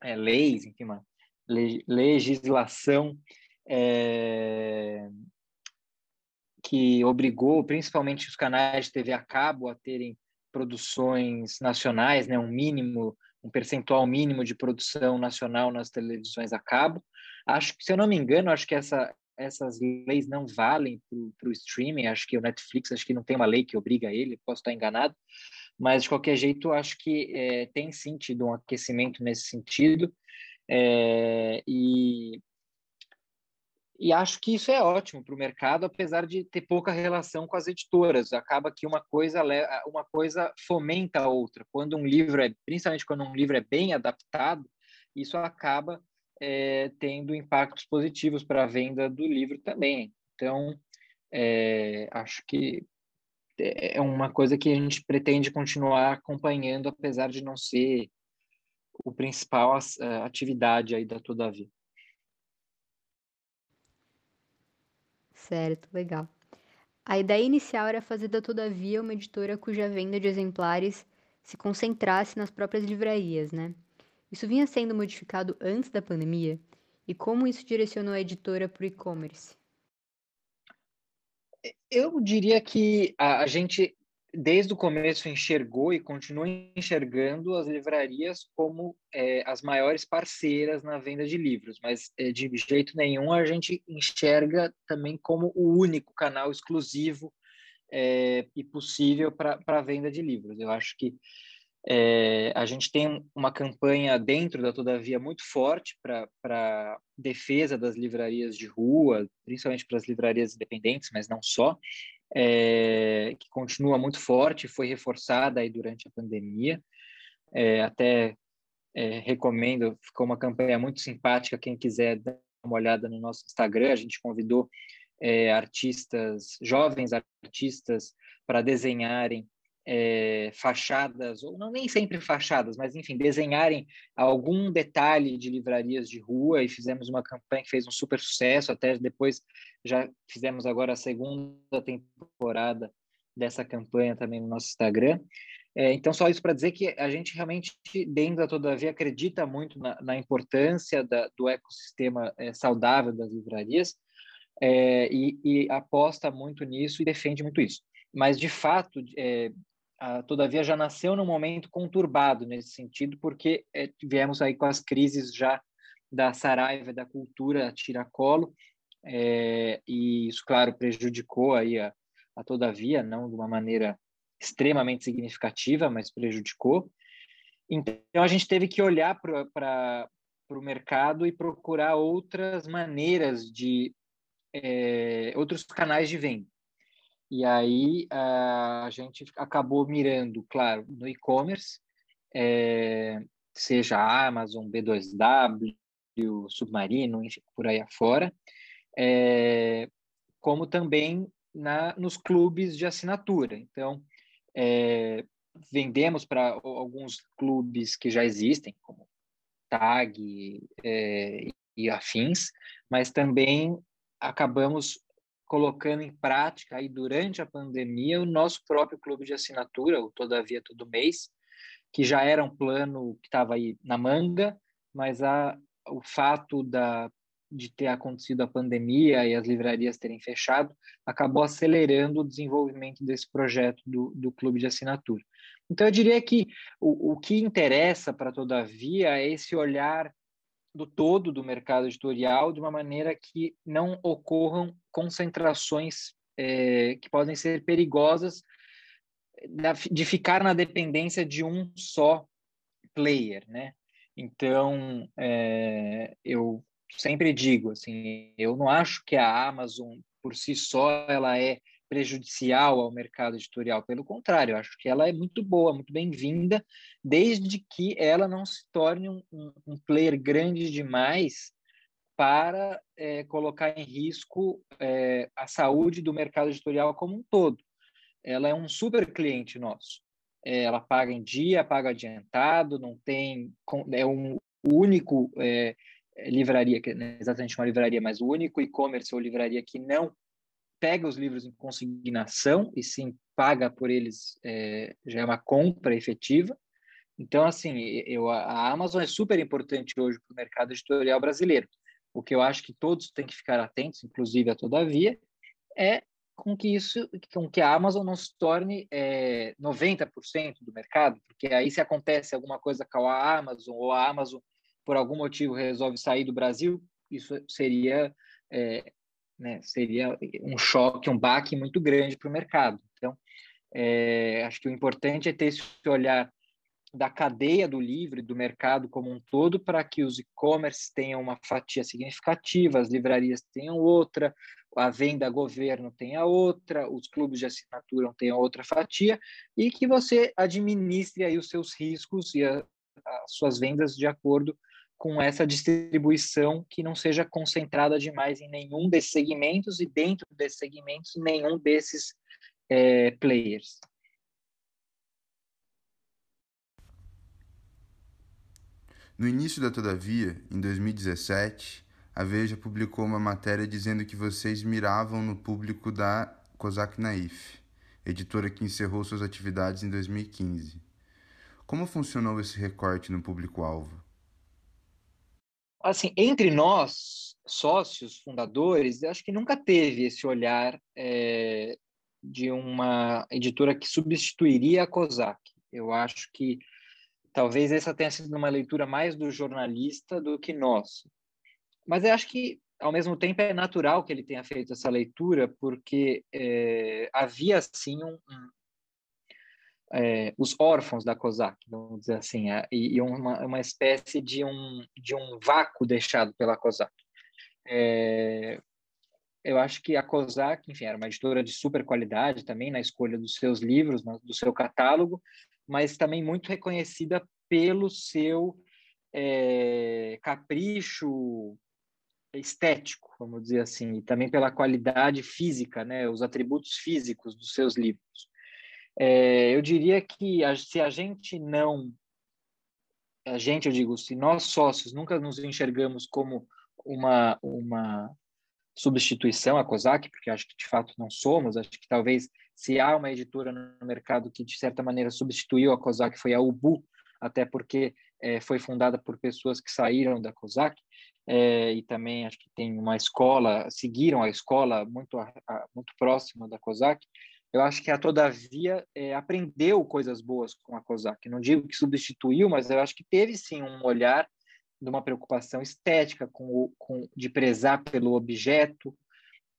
é, 0.02 0.14
leis, 0.16 0.64
enfim, 0.64 0.84
uma 0.84 1.04
le 1.48 1.84
legislação 1.88 3.18
é, 3.68 5.08
que 6.62 7.04
obrigou 7.04 7.64
principalmente 7.64 8.28
os 8.28 8.36
canais 8.36 8.86
de 8.86 8.92
TV 8.92 9.12
a 9.12 9.18
cabo 9.18 9.68
a 9.68 9.74
terem 9.74 10.16
produções 10.52 11.58
nacionais, 11.60 12.26
né, 12.26 12.38
um 12.38 12.48
mínimo, 12.48 13.16
um 13.42 13.50
percentual 13.50 14.06
mínimo 14.06 14.44
de 14.44 14.54
produção 14.54 15.18
nacional 15.18 15.72
nas 15.72 15.90
televisões 15.90 16.52
a 16.52 16.58
cabo. 16.58 17.02
Acho 17.46 17.76
que, 17.76 17.84
se 17.84 17.92
eu 17.92 17.96
não 17.96 18.06
me 18.06 18.16
engano, 18.16 18.50
acho 18.50 18.66
que 18.66 18.74
essa, 18.74 19.14
essas 19.38 19.78
leis 19.80 20.28
não 20.28 20.46
valem 20.46 21.00
para 21.38 21.48
o 21.48 21.52
streaming. 21.52 22.06
Acho 22.06 22.26
que 22.26 22.36
o 22.36 22.40
Netflix, 22.40 22.92
acho 22.92 23.06
que 23.06 23.14
não 23.14 23.24
tem 23.24 23.36
uma 23.36 23.46
lei 23.46 23.64
que 23.64 23.76
obriga 23.76 24.12
ele, 24.12 24.40
posso 24.44 24.60
estar 24.60 24.72
enganado. 24.72 25.14
Mas, 25.80 26.02
de 26.02 26.10
qualquer 26.10 26.36
jeito, 26.36 26.72
acho 26.72 26.98
que 26.98 27.32
é, 27.34 27.66
tem 27.72 27.90
sim 27.90 28.18
tido 28.18 28.46
um 28.46 28.52
aquecimento 28.52 29.24
nesse 29.24 29.44
sentido. 29.44 30.12
É, 30.68 31.62
e 31.66 32.38
e 34.02 34.14
acho 34.14 34.40
que 34.40 34.54
isso 34.54 34.70
é 34.70 34.82
ótimo 34.82 35.22
para 35.22 35.34
o 35.34 35.38
mercado, 35.38 35.84
apesar 35.84 36.26
de 36.26 36.42
ter 36.42 36.62
pouca 36.62 36.90
relação 36.90 37.46
com 37.46 37.54
as 37.54 37.66
editoras. 37.66 38.32
Acaba 38.32 38.72
que 38.74 38.86
uma 38.86 39.00
coisa 39.02 39.42
uma 39.86 40.04
coisa 40.04 40.52
fomenta 40.66 41.20
a 41.20 41.28
outra. 41.28 41.66
Quando 41.70 41.96
um 41.96 42.06
livro 42.06 42.42
é, 42.42 42.54
principalmente 42.64 43.04
quando 43.04 43.24
um 43.24 43.34
livro 43.34 43.56
é 43.56 43.60
bem 43.60 43.92
adaptado, 43.92 44.64
isso 45.14 45.36
acaba 45.36 46.02
é, 46.40 46.90
tendo 46.98 47.34
impactos 47.34 47.84
positivos 47.84 48.42
para 48.42 48.64
a 48.64 48.66
venda 48.66 49.08
do 49.08 49.26
livro 49.26 49.58
também. 49.58 50.14
Então, 50.34 50.78
é, 51.32 52.08
acho 52.10 52.42
que 52.46 52.86
é 53.60 54.00
uma 54.00 54.32
coisa 54.32 54.56
que 54.56 54.70
a 54.70 54.74
gente 54.74 55.04
pretende 55.04 55.50
continuar 55.50 56.12
acompanhando, 56.12 56.88
apesar 56.88 57.28
de 57.28 57.42
não 57.42 57.56
ser 57.56 58.08
o 59.04 59.12
principal 59.12 59.78
atividade 60.24 60.94
aí 60.94 61.04
da 61.04 61.18
Todavia. 61.20 61.68
Certo, 65.34 65.88
legal. 65.92 66.28
A 67.04 67.18
ideia 67.18 67.42
inicial 67.42 67.86
era 67.86 68.02
fazer 68.02 68.28
da 68.28 68.42
Todavia 68.42 69.00
uma 69.00 69.14
editora 69.14 69.56
cuja 69.56 69.88
venda 69.88 70.20
de 70.20 70.28
exemplares 70.28 71.06
se 71.42 71.56
concentrasse 71.56 72.36
nas 72.36 72.50
próprias 72.50 72.84
livrarias, 72.84 73.50
né? 73.50 73.74
Isso 74.30 74.46
vinha 74.46 74.66
sendo 74.66 74.94
modificado 74.94 75.56
antes 75.60 75.90
da 75.90 76.00
pandemia? 76.00 76.60
E 77.08 77.14
como 77.14 77.46
isso 77.46 77.66
direcionou 77.66 78.14
a 78.14 78.20
editora 78.20 78.68
para 78.68 78.82
o 78.82 78.86
e-commerce? 78.86 79.56
Eu 81.90 82.20
diria 82.20 82.60
que 82.60 83.14
a, 83.18 83.46
gente 83.46 83.96
desde 84.32 84.72
o 84.72 84.76
começo 84.76 85.28
enxergou 85.28 85.92
e 85.92 86.00
continua 86.00 86.46
enxergando 86.76 87.54
as 87.56 87.66
livrarias 87.66 88.48
como 88.54 88.96
é, 89.12 89.42
as 89.46 89.60
maiores 89.60 90.04
parceiras 90.04 90.82
na 90.82 90.98
venda 90.98 91.26
de 91.26 91.36
livros, 91.36 91.78
mas 91.82 92.12
é, 92.16 92.30
de 92.30 92.50
jeito 92.56 92.96
nenhum 92.96 93.32
a 93.32 93.44
gente 93.44 93.82
enxerga 93.88 94.72
também 94.86 95.18
como 95.20 95.52
o 95.54 95.76
único 95.76 96.14
canal 96.14 96.50
exclusivo 96.50 97.32
é, 97.92 98.46
e 98.54 98.62
possível 98.62 99.32
para 99.32 99.58
a 99.66 99.82
venda 99.82 100.10
de 100.10 100.22
livros. 100.22 100.58
Eu 100.58 100.70
acho 100.70 100.96
que 100.96 101.14
é, 101.86 102.52
a 102.54 102.66
gente 102.66 102.92
tem 102.92 103.24
uma 103.34 103.50
campanha 103.50 104.18
dentro 104.18 104.60
da 104.60 104.72
Todavia 104.72 105.18
muito 105.18 105.42
forte 105.44 105.96
para 106.02 106.98
defesa 107.16 107.78
das 107.78 107.96
livrarias 107.96 108.56
de 108.56 108.66
rua, 108.66 109.26
principalmente 109.46 109.86
para 109.86 109.96
as 109.96 110.06
livrarias 110.06 110.54
independentes, 110.54 111.10
mas 111.12 111.28
não 111.28 111.42
só 111.42 111.78
é, 112.34 113.34
que 113.38 113.48
continua 113.48 113.96
muito 113.96 114.20
forte, 114.20 114.68
foi 114.68 114.86
reforçada 114.88 115.60
aí 115.60 115.70
durante 115.70 116.06
a 116.06 116.10
pandemia. 116.14 116.82
É, 117.52 117.82
até 117.82 118.34
recomendo, 119.24 119.96
ficou 120.02 120.26
uma 120.26 120.36
campanha 120.36 120.78
muito 120.78 121.00
simpática. 121.00 121.56
Quem 121.56 121.76
quiser 121.76 122.18
dar 122.18 122.36
uma 122.62 122.74
olhada 122.74 123.08
no 123.08 123.20
nosso 123.20 123.44
Instagram, 123.46 123.92
a 123.92 123.96
gente 123.96 124.20
convidou 124.20 124.68
artistas, 125.54 126.58
jovens 126.60 127.12
artistas, 127.12 128.12
para 128.46 128.62
desenharem 128.62 129.48
é, 129.86 130.50
fachadas, 130.54 131.42
ou 131.42 131.58
não 131.58 131.70
nem 131.70 131.88
sempre 131.88 132.20
fachadas, 132.20 132.76
mas 132.76 132.94
enfim, 132.94 133.16
desenharem 133.16 133.86
algum 134.16 134.70
detalhe 134.70 135.38
de 135.38 135.50
livrarias 135.50 136.08
de 136.08 136.18
rua 136.20 136.62
e 136.62 136.68
fizemos 136.68 137.08
uma 137.08 137.22
campanha 137.22 137.62
que 137.62 137.70
fez 137.70 137.86
um 137.86 137.90
super 137.90 138.20
sucesso, 138.20 138.72
até 138.72 138.98
depois 138.98 139.42
já 139.84 140.08
fizemos 140.28 140.66
agora 140.66 140.92
a 140.92 140.96
segunda 140.96 141.82
temporada 141.82 142.92
dessa 143.36 143.64
campanha 143.64 144.14
também 144.14 144.40
no 144.40 144.48
nosso 144.48 144.68
Instagram. 144.68 145.20
É, 145.74 145.92
então, 145.92 146.12
só 146.12 146.28
isso 146.28 146.42
para 146.42 146.52
dizer 146.52 146.72
que 146.72 146.88
a 146.98 147.08
gente 147.08 147.34
realmente, 147.34 147.72
dentro 148.08 148.36
da 148.36 148.48
Todavia, 148.48 148.90
acredita 148.90 149.46
muito 149.46 149.78
na, 149.78 150.00
na 150.02 150.16
importância 150.16 151.04
da, 151.04 151.30
do 151.36 151.48
ecossistema 151.48 152.32
é, 152.36 152.52
saudável 152.52 153.12
das 153.12 153.30
livrarias 153.30 153.94
é, 154.60 155.08
e, 155.12 155.38
e, 155.44 155.70
aposta 155.70 156.30
muito 156.30 156.64
nisso 156.64 157.00
e 157.00 157.04
defende 157.04 157.42
muito 157.42 157.60
isso. 157.60 157.82
Mas, 158.12 158.38
de 158.38 158.48
fato, 158.48 159.00
a 160.00 160.22
Todavia 160.22 160.64
já 160.64 160.74
nasceu 160.74 161.14
num 161.14 161.26
momento 161.26 161.68
conturbado 161.70 162.46
nesse 162.46 162.70
sentido, 162.70 163.18
porque 163.18 163.66
é, 163.76 163.90
viemos 164.02 164.40
aí 164.40 164.54
com 164.54 164.64
as 164.64 164.80
crises 164.80 165.34
já 165.34 165.60
da 166.10 166.32
Saraiva, 166.32 166.92
da 166.92 167.04
cultura 167.04 167.70
tiracolo, 167.70 168.54
é, 169.04 169.80
e 169.86 170.28
isso, 170.28 170.42
claro, 170.46 170.72
prejudicou 170.72 171.54
aí 171.54 171.78
a, 171.78 171.92
a 172.34 172.42
Todavia, 172.42 173.02
não 173.02 173.28
de 173.28 173.34
uma 173.34 173.46
maneira 173.46 173.98
extremamente 174.40 175.04
significativa, 175.04 175.90
mas 175.90 176.10
prejudicou. 176.10 176.90
Então, 177.68 178.22
a 178.22 178.26
gente 178.26 178.48
teve 178.48 178.66
que 178.66 178.82
olhar 178.82 179.20
para 179.20 180.08
o 180.48 180.60
mercado 180.62 181.26
e 181.26 181.32
procurar 181.32 181.94
outras 181.94 182.66
maneiras 182.66 183.44
de 183.52 183.94
é, 184.52 185.32
outros 185.36 185.62
canais 185.62 186.08
de 186.08 186.18
venda. 186.18 186.49
E 187.30 187.44
aí 187.44 188.08
a 188.10 188.88
gente 188.90 189.24
acabou 189.36 189.86
mirando, 189.86 190.44
claro, 190.48 190.84
no 190.88 191.06
e-commerce, 191.06 191.78
é, 192.34 193.22
seja 193.54 194.26
Amazon, 194.26 194.68
B2W, 194.68 195.76
Submarino, 196.48 197.24
enfim, 197.24 197.40
por 197.54 197.66
aí 197.66 197.80
afora, 197.80 198.32
é, 198.98 199.88
como 200.40 200.66
também 200.66 201.30
na, 201.54 201.94
nos 201.96 202.16
clubes 202.16 202.76
de 202.76 202.84
assinatura. 202.84 203.56
Então, 203.56 204.02
é, 204.54 205.24
vendemos 205.72 206.24
para 206.24 206.60
alguns 206.62 207.22
clubes 207.36 207.96
que 207.96 208.10
já 208.10 208.24
existem, 208.24 208.74
como 208.82 209.08
TAG 209.68 210.68
é, 210.82 211.48
e 211.76 211.88
afins, 211.88 212.50
mas 212.90 213.10
também 213.10 213.78
acabamos 214.18 214.98
colocando 215.50 216.00
em 216.00 216.12
prática 216.12 216.76
aí 216.76 216.88
durante 216.88 217.42
a 217.42 217.46
pandemia 217.46 218.22
o 218.22 218.24
nosso 218.24 218.62
próprio 218.64 218.96
clube 218.96 219.24
de 219.24 219.34
assinatura, 219.34 220.00
o 220.00 220.08
Todavia 220.12 220.62
Todo 220.64 220.86
Mês, 220.86 221.28
que 221.92 222.04
já 222.04 222.22
era 222.22 222.44
um 222.44 222.56
plano 222.56 223.18
que 223.20 223.26
estava 223.26 223.56
aí 223.56 223.76
na 223.82 223.98
manga, 223.98 224.56
mas 224.94 225.20
a, 225.20 225.58
o 225.88 226.00
fato 226.00 226.62
da, 226.62 227.10
de 227.50 227.68
ter 227.68 227.88
acontecido 227.88 228.42
a 228.42 228.46
pandemia 228.46 229.26
e 229.26 229.34
as 229.34 229.44
livrarias 229.44 229.98
terem 229.98 230.20
fechado 230.20 230.72
acabou 231.04 231.42
acelerando 231.42 232.20
o 232.20 232.28
desenvolvimento 232.28 233.04
desse 233.04 233.28
projeto 233.28 233.82
do, 233.84 234.12
do 234.14 234.30
clube 234.30 234.60
de 234.60 234.66
assinatura. 234.66 235.24
Então, 235.68 235.84
eu 235.88 235.90
diria 235.90 236.22
que 236.22 236.46
o, 236.80 237.14
o 237.14 237.18
que 237.18 237.40
interessa 237.40 238.12
para 238.12 238.30
Todavia 238.30 239.18
é 239.18 239.28
esse 239.28 239.56
olhar 239.56 240.14
do 240.74 240.86
todo 240.86 241.32
do 241.32 241.44
mercado 241.44 241.86
editorial 241.86 242.52
de 242.52 242.60
uma 242.60 242.70
maneira 242.70 243.14
que 243.14 243.54
não 243.66 243.98
ocorram 244.02 244.74
concentrações 244.90 246.14
é, 246.36 246.96
que 246.96 247.10
podem 247.10 247.34
ser 247.34 247.64
perigosas 247.64 248.44
de 249.90 250.04
ficar 250.04 250.42
na 250.42 250.52
dependência 250.52 251.24
de 251.24 251.42
um 251.42 251.70
só 251.74 252.26
player, 252.94 253.44
né? 253.48 253.72
Então, 254.16 255.08
é, 255.16 256.14
eu 256.24 256.62
sempre 256.98 257.32
digo 257.32 257.70
assim, 257.70 258.34
eu 258.36 258.56
não 258.56 258.68
acho 258.68 259.02
que 259.04 259.16
a 259.16 259.48
Amazon 259.48 259.98
por 260.22 260.36
si 260.36 260.54
só 260.54 261.06
ela 261.08 261.38
é 261.38 261.58
prejudicial 261.90 262.78
ao 262.78 262.92
mercado 262.92 263.34
editorial. 263.34 263.82
Pelo 263.82 264.04
contrário, 264.04 264.56
acho 264.56 264.78
que 264.78 264.88
ela 264.88 265.08
é 265.08 265.12
muito 265.12 265.42
boa, 265.42 265.74
muito 265.74 265.92
bem-vinda, 265.92 266.64
desde 267.02 267.58
que 267.58 267.96
ela 267.98 268.28
não 268.28 268.46
se 268.46 268.64
torne 268.72 269.08
um, 269.08 269.22
um, 269.66 269.76
player 269.84 270.18
grande 270.18 270.70
demais 270.70 271.52
para 272.16 272.80
é, 272.96 273.24
colocar 273.24 273.76
em 273.76 273.82
risco 273.82 274.64
é, 274.78 275.28
a 275.34 275.48
saúde 275.48 276.00
do 276.00 276.14
mercado 276.14 276.48
editorial 276.48 276.94
como 276.94 277.16
um 277.16 277.24
todo. 277.28 277.58
Ela 278.22 278.48
é 278.48 278.54
um 278.54 278.68
super 278.68 279.12
cliente 279.12 279.58
nosso. 279.58 280.00
É, 280.46 280.62
ela 280.62 280.80
paga 280.80 281.10
em 281.12 281.22
dia, 281.22 281.64
paga 281.64 281.90
adiantado, 281.90 282.78
não 282.78 282.96
tem 283.04 283.52
é 283.90 284.06
um 284.06 284.36
único 284.62 285.28
é, 285.38 285.74
livraria, 286.26 286.80
que 286.80 286.94
não 286.94 287.04
é 287.04 287.18
exatamente 287.20 287.58
uma 287.58 287.66
livraria, 287.66 288.00
mas 288.00 288.20
o 288.20 288.28
único 288.28 288.60
e-commerce 288.60 289.12
ou 289.12 289.20
livraria 289.20 289.62
que 289.62 289.78
não 289.80 290.14
pega 290.80 291.06
os 291.06 291.16
livros 291.16 291.44
em 291.44 291.52
consignação 291.52 292.72
e 292.74 292.82
sim 292.82 293.16
paga 293.36 293.70
por 293.70 293.90
eles, 293.90 294.38
é, 294.42 294.96
já 295.06 295.20
é 295.20 295.24
uma 295.24 295.38
compra 295.38 295.94
efetiva. 295.94 296.58
Então, 297.18 297.44
assim, 297.44 297.78
eu, 298.06 298.30
a 298.30 298.70
Amazon 298.70 299.02
é 299.02 299.06
super 299.06 299.38
importante 299.38 299.94
hoje 300.00 300.18
para 300.26 300.32
o 300.32 300.36
mercado 300.36 300.72
editorial 300.72 301.20
brasileiro. 301.20 301.68
O 302.14 302.22
que 302.22 302.34
eu 302.34 302.40
acho 302.40 302.62
que 302.62 302.72
todos 302.72 303.10
têm 303.10 303.26
que 303.26 303.36
ficar 303.36 303.60
atentos, 303.60 304.02
inclusive 304.02 304.50
a 304.50 304.56
Todavia, 304.56 305.18
é 305.76 306.02
com 306.34 306.56
que 306.56 306.74
isso, 306.74 307.08
com 307.32 307.48
que 307.48 307.60
a 307.60 307.74
Amazon 307.74 308.04
não 308.04 308.16
se 308.16 308.36
torne 308.38 308.88
é, 308.90 309.54
90% 309.60 310.56
do 310.62 310.72
mercado, 310.72 311.20
porque 311.28 311.48
aí 311.48 311.70
se 311.70 311.80
acontece 311.80 312.34
alguma 312.34 312.58
coisa 312.58 312.86
com 312.90 313.06
a 313.06 313.38
Amazon 313.38 313.76
ou 313.76 313.92
a 313.92 314.08
Amazon 314.08 314.40
por 314.84 314.96
algum 314.96 315.16
motivo 315.16 315.52
resolve 315.52 315.98
sair 315.98 316.24
do 316.24 316.32
Brasil, 316.32 316.82
isso 317.10 317.34
seria 317.46 318.14
é, 318.50 318.92
né, 319.40 319.58
seria 319.62 320.18
um 320.42 320.58
choque, 320.58 321.08
um 321.08 321.18
baque 321.18 321.56
muito 321.56 321.80
grande 321.80 322.16
para 322.16 322.28
o 322.28 322.32
mercado. 322.32 322.78
Então, 322.98 323.16
é, 323.74 324.44
acho 324.46 324.60
que 324.60 324.68
o 324.68 324.72
importante 324.72 325.28
é 325.28 325.32
ter 325.32 325.46
esse 325.46 325.62
olhar 325.86 326.30
da 326.92 327.08
cadeia 327.08 327.68
do 327.68 327.80
livro 327.80 328.22
do 328.22 328.36
mercado 328.36 328.88
como 328.88 329.10
um 329.10 329.20
todo 329.30 329.58
para 329.58 329.82
que 329.82 330.02
os 330.02 330.18
e-commerce 330.18 330.92
tenham 330.92 331.20
uma 331.20 331.38
fatia 331.44 331.84
significativa, 331.84 332.80
as 332.80 332.90
livrarias 332.90 333.42
tenham 333.52 333.78
outra, 333.78 334.34
a 334.76 334.90
venda 334.90 335.26
a 335.26 335.30
governo 335.30 335.92
tenha 335.96 336.24
outra, 336.24 336.90
os 336.90 337.06
clubes 337.08 337.38
de 337.38 337.46
assinatura 337.46 338.12
tenham 338.18 338.38
outra 338.38 338.64
fatia 338.64 339.18
e 339.56 339.70
que 339.70 339.86
você 339.86 340.32
administre 340.36 341.24
aí 341.24 341.38
os 341.38 341.48
seus 341.48 341.74
riscos 341.74 342.34
e 342.34 342.44
a, 342.44 342.64
as 343.06 343.32
suas 343.32 343.58
vendas 343.58 343.96
de 343.96 344.06
acordo 344.06 344.56
com 345.00 345.20
essa 345.20 345.46
distribuição 345.46 346.62
que 346.68 346.82
não 346.82 346.94
seja 346.94 347.24
concentrada 347.24 347.98
demais 347.98 348.38
em 348.42 348.50
nenhum 348.50 348.86
desses 348.86 349.10
segmentos 349.10 349.80
e 349.80 349.86
dentro 349.86 350.26
desses 350.30 350.58
segmentos 350.58 351.14
nenhum 351.16 351.58
desses 351.58 352.14
é, 352.68 353.10
players. 353.12 353.80
No 359.16 359.26
início 359.26 359.62
da 359.62 359.70
Todavia, 359.70 360.36
em 360.50 360.60
2017, 360.60 361.82
a 362.14 362.22
Veja 362.22 362.58
publicou 362.58 363.06
uma 363.06 363.18
matéria 363.18 363.66
dizendo 363.66 364.04
que 364.04 364.14
vocês 364.14 364.62
miravam 364.62 365.22
no 365.22 365.34
público 365.34 365.90
da 365.90 366.26
Kozak 366.58 367.00
Naif, 367.00 367.58
editora 368.04 368.50
que 368.50 368.64
encerrou 368.64 369.02
suas 369.02 369.22
atividades 369.22 369.82
em 369.82 369.88
2015. 369.88 370.78
Como 371.66 371.86
funcionou 371.86 372.38
esse 372.38 372.58
recorte 372.58 373.10
no 373.10 373.22
público-alvo? 373.22 373.99
Assim, 375.82 376.12
entre 376.16 376.50
nós, 376.50 377.36
sócios, 377.46 378.18
fundadores, 378.18 379.02
acho 379.02 379.24
que 379.24 379.32
nunca 379.32 379.56
teve 379.56 380.04
esse 380.04 380.26
olhar 380.26 380.80
é, 380.96 381.76
de 382.22 382.50
uma 382.50 383.26
editora 383.30 383.74
que 383.74 383.88
substituiria 383.88 384.82
a 384.82 384.86
Kozak. 384.86 385.40
Eu 385.72 385.92
acho 385.92 386.28
que 386.34 386.58
Talvez 387.32 387.70
essa 387.70 387.94
tenha 387.94 388.10
sido 388.10 388.36
uma 388.36 388.48
leitura 388.48 388.86
mais 388.86 389.14
do 389.14 389.30
jornalista 389.30 390.20
do 390.20 390.38
que 390.38 390.52
nossa. 390.52 391.08
Mas 391.86 392.04
eu 392.04 392.12
acho 392.12 392.28
que, 392.28 392.60
ao 392.80 392.90
mesmo 392.90 393.16
tempo, 393.16 393.40
é 393.40 393.52
natural 393.52 394.04
que 394.04 394.12
ele 394.12 394.24
tenha 394.24 394.42
feito 394.42 394.72
essa 394.72 394.90
leitura, 394.90 395.48
porque 395.60 396.24
é, 396.32 397.08
havia, 397.12 397.60
sim, 397.62 398.02
um 398.02 398.18
é, 399.92 400.32
os 400.38 400.54
órfãos 400.58 401.04
da 401.04 401.16
COSAC, 401.16 401.56
vamos 401.68 402.00
dizer 402.00 402.16
assim, 402.16 402.50
é, 402.50 402.66
e, 402.70 403.00
uma, 403.00 403.44
uma 403.44 403.60
espécie 403.60 404.20
de 404.20 404.44
um, 404.44 404.84
de 404.96 405.14
um 405.14 405.38
vácuo 405.44 405.84
deixado 405.84 406.32
pela 406.34 406.56
COSAC. 406.56 406.92
É, 407.66 408.60
eu 409.42 409.58
acho 409.58 409.82
que 409.82 409.96
a 409.96 410.02
COSAC, 410.02 410.70
enfim, 410.70 410.84
era 410.84 410.96
uma 410.96 411.06
editora 411.06 411.42
de 411.42 411.52
super 411.52 411.84
qualidade 411.84 412.44
também 412.44 412.70
na 412.70 412.80
escolha 412.80 413.18
dos 413.18 413.34
seus 413.34 413.60
livros, 413.60 414.02
do 414.02 414.34
seu 414.34 414.52
catálogo, 414.52 415.20
mas 415.66 415.96
também 415.96 416.22
muito 416.22 416.48
reconhecida 416.48 417.22
pelo 417.48 417.90
seu 417.90 418.56
é, 419.12 420.18
capricho 420.22 421.56
estético, 422.32 423.10
vamos 423.18 423.42
dizer 423.42 423.60
assim, 423.60 423.94
e 423.94 424.02
também 424.02 424.30
pela 424.30 424.52
qualidade 424.52 425.22
física, 425.22 425.84
né, 425.84 426.08
os 426.08 426.22
atributos 426.22 426.74
físicos 426.76 427.34
dos 427.34 427.52
seus 427.52 427.76
livros. 427.76 428.29
É, 428.98 429.54
eu 429.54 429.62
diria 429.62 430.00
que 430.00 430.44
a, 430.44 430.56
se 430.56 430.80
a 430.80 430.90
gente 430.90 431.38
não, 431.38 431.92
a 433.26 433.38
gente, 433.38 433.66
eu 433.66 433.72
digo, 433.72 433.96
se 433.96 434.14
nós 434.14 434.44
sócios 434.44 434.92
nunca 434.92 435.18
nos 435.18 435.38
enxergamos 435.38 436.06
como 436.06 436.46
uma 436.84 437.38
uma 437.42 438.10
substituição 438.76 439.58
à 439.58 439.64
COSAC, 439.64 440.08
porque 440.10 440.30
acho 440.30 440.48
que 440.48 440.56
de 440.56 440.66
fato 440.66 440.94
não 440.96 441.10
somos, 441.10 441.56
acho 441.56 441.70
que 441.70 441.88
talvez 441.88 442.28
se 442.54 442.80
há 442.80 442.96
uma 442.96 443.10
editora 443.10 443.52
no 443.52 443.86
mercado 443.86 444.30
que 444.30 444.44
de 444.44 444.56
certa 444.56 444.82
maneira 444.82 445.10
substituiu 445.10 445.72
a 445.72 445.78
COSAC 445.78 446.18
foi 446.18 446.32
a 446.34 446.40
Ubu, 446.40 446.84
até 447.20 447.44
porque 447.44 447.94
é, 448.22 448.40
foi 448.40 448.58
fundada 448.58 448.98
por 448.98 449.18
pessoas 449.18 449.60
que 449.60 449.70
saíram 449.70 450.20
da 450.20 450.32
COSAC 450.32 450.80
é, 451.26 451.72
e 451.72 451.82
também 451.82 452.26
acho 452.26 452.38
que 452.38 452.50
tem 452.54 452.78
uma 452.78 452.96
escola, 452.96 453.66
seguiram 453.70 454.22
a 454.22 454.28
escola 454.28 454.84
muito 454.84 455.18
a, 455.18 455.32
muito 455.74 455.92
próxima 455.98 456.48
da 456.48 456.58
COSAC. 456.58 457.06
Eu 457.52 457.62
acho 457.62 457.82
que 457.82 457.90
a 457.90 457.98
Todavia 457.98 458.86
é, 458.94 459.14
aprendeu 459.14 459.84
coisas 459.84 460.20
boas 460.20 460.54
com 460.54 460.76
a 460.76 460.80
COSAC. 460.80 461.28
Não 461.28 461.40
digo 461.40 461.66
que 461.66 461.74
substituiu, 461.74 462.48
mas 462.48 462.70
eu 462.70 462.78
acho 462.78 462.94
que 462.94 463.04
teve 463.04 463.36
sim 463.36 463.62
um 463.62 463.84
olhar 463.84 464.28
de 464.80 464.88
uma 464.88 465.02
preocupação 465.02 465.60
estética, 465.60 466.28
com, 466.28 466.44
o, 466.44 466.72
com 466.78 467.08
de 467.14 467.28
prezar 467.28 467.82
pelo 467.82 468.14
objeto. 468.14 468.96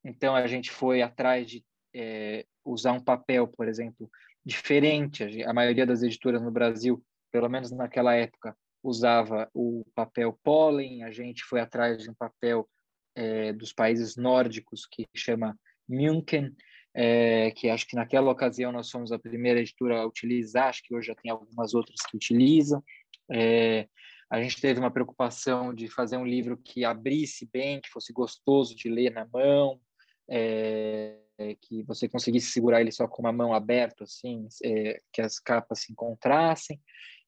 Então, 0.04 0.36
a 0.36 0.48
gente 0.48 0.72
foi 0.72 1.02
atrás 1.02 1.48
de 1.48 1.64
é, 1.94 2.46
usar 2.66 2.94
um 2.94 3.04
papel, 3.04 3.48
por 3.48 3.68
exemplo, 3.68 4.10
diferente. 4.44 5.44
A 5.44 5.54
maioria 5.54 5.86
das 5.86 6.02
editoras 6.02 6.42
no 6.42 6.50
Brasil, 6.50 7.04
pelo 7.30 7.50
menos 7.50 7.72
naquela 7.72 8.16
época, 8.16 8.56
usava 8.82 9.50
o 9.54 9.86
papel 9.94 10.38
pólen. 10.42 11.04
A 11.04 11.12
gente 11.12 11.44
foi 11.44 11.60
atrás 11.60 12.02
de 12.02 12.10
um 12.10 12.16
papel 12.16 12.68
é, 13.16 13.52
dos 13.54 13.74
países 13.74 14.16
nórdicos 14.16 14.88
que 14.88 15.08
chama 15.14 15.58
München, 15.88 16.56
é, 16.94 17.52
que 17.52 17.70
acho 17.70 17.88
que 17.88 17.96
naquela 17.96 18.32
ocasião 18.32 18.72
nós 18.72 18.90
fomos 18.90 19.12
a 19.12 19.20
primeira 19.20 19.60
editora 19.60 20.02
a 20.02 20.06
utilizar, 20.06 20.68
acho 20.68 20.84
que 20.84 20.94
hoje 20.94 21.08
já 21.08 21.16
tem 21.16 21.32
algumas 21.32 21.74
outras 21.74 22.02
que 22.02 22.18
utilizam. 22.18 22.84
É, 23.32 23.88
a 24.30 24.42
gente 24.42 24.62
teve 24.62 24.80
uma 24.80 24.92
preocupação 24.92 25.74
de 25.74 25.88
fazer 25.88 26.18
um 26.18 26.26
livro 26.26 26.58
que 26.58 26.86
abrisse 26.86 27.50
bem, 27.52 27.82
que 27.82 27.90
fosse 27.90 28.14
gostoso 28.14 28.76
de 28.76 28.90
ler 28.90 29.12
na 29.12 29.26
mão, 29.26 29.80
é, 30.30 31.18
que 31.62 31.84
você 31.84 32.08
conseguisse 32.08 32.52
segurar 32.52 32.82
ele 32.82 32.92
só 32.92 33.08
com 33.08 33.22
uma 33.22 33.32
mão 33.32 33.54
aberta, 33.54 34.04
assim, 34.04 34.48
é, 34.64 35.02
que 35.12 35.22
as 35.22 35.40
capas 35.40 35.82
se 35.82 35.92
encontrassem. 35.92 36.80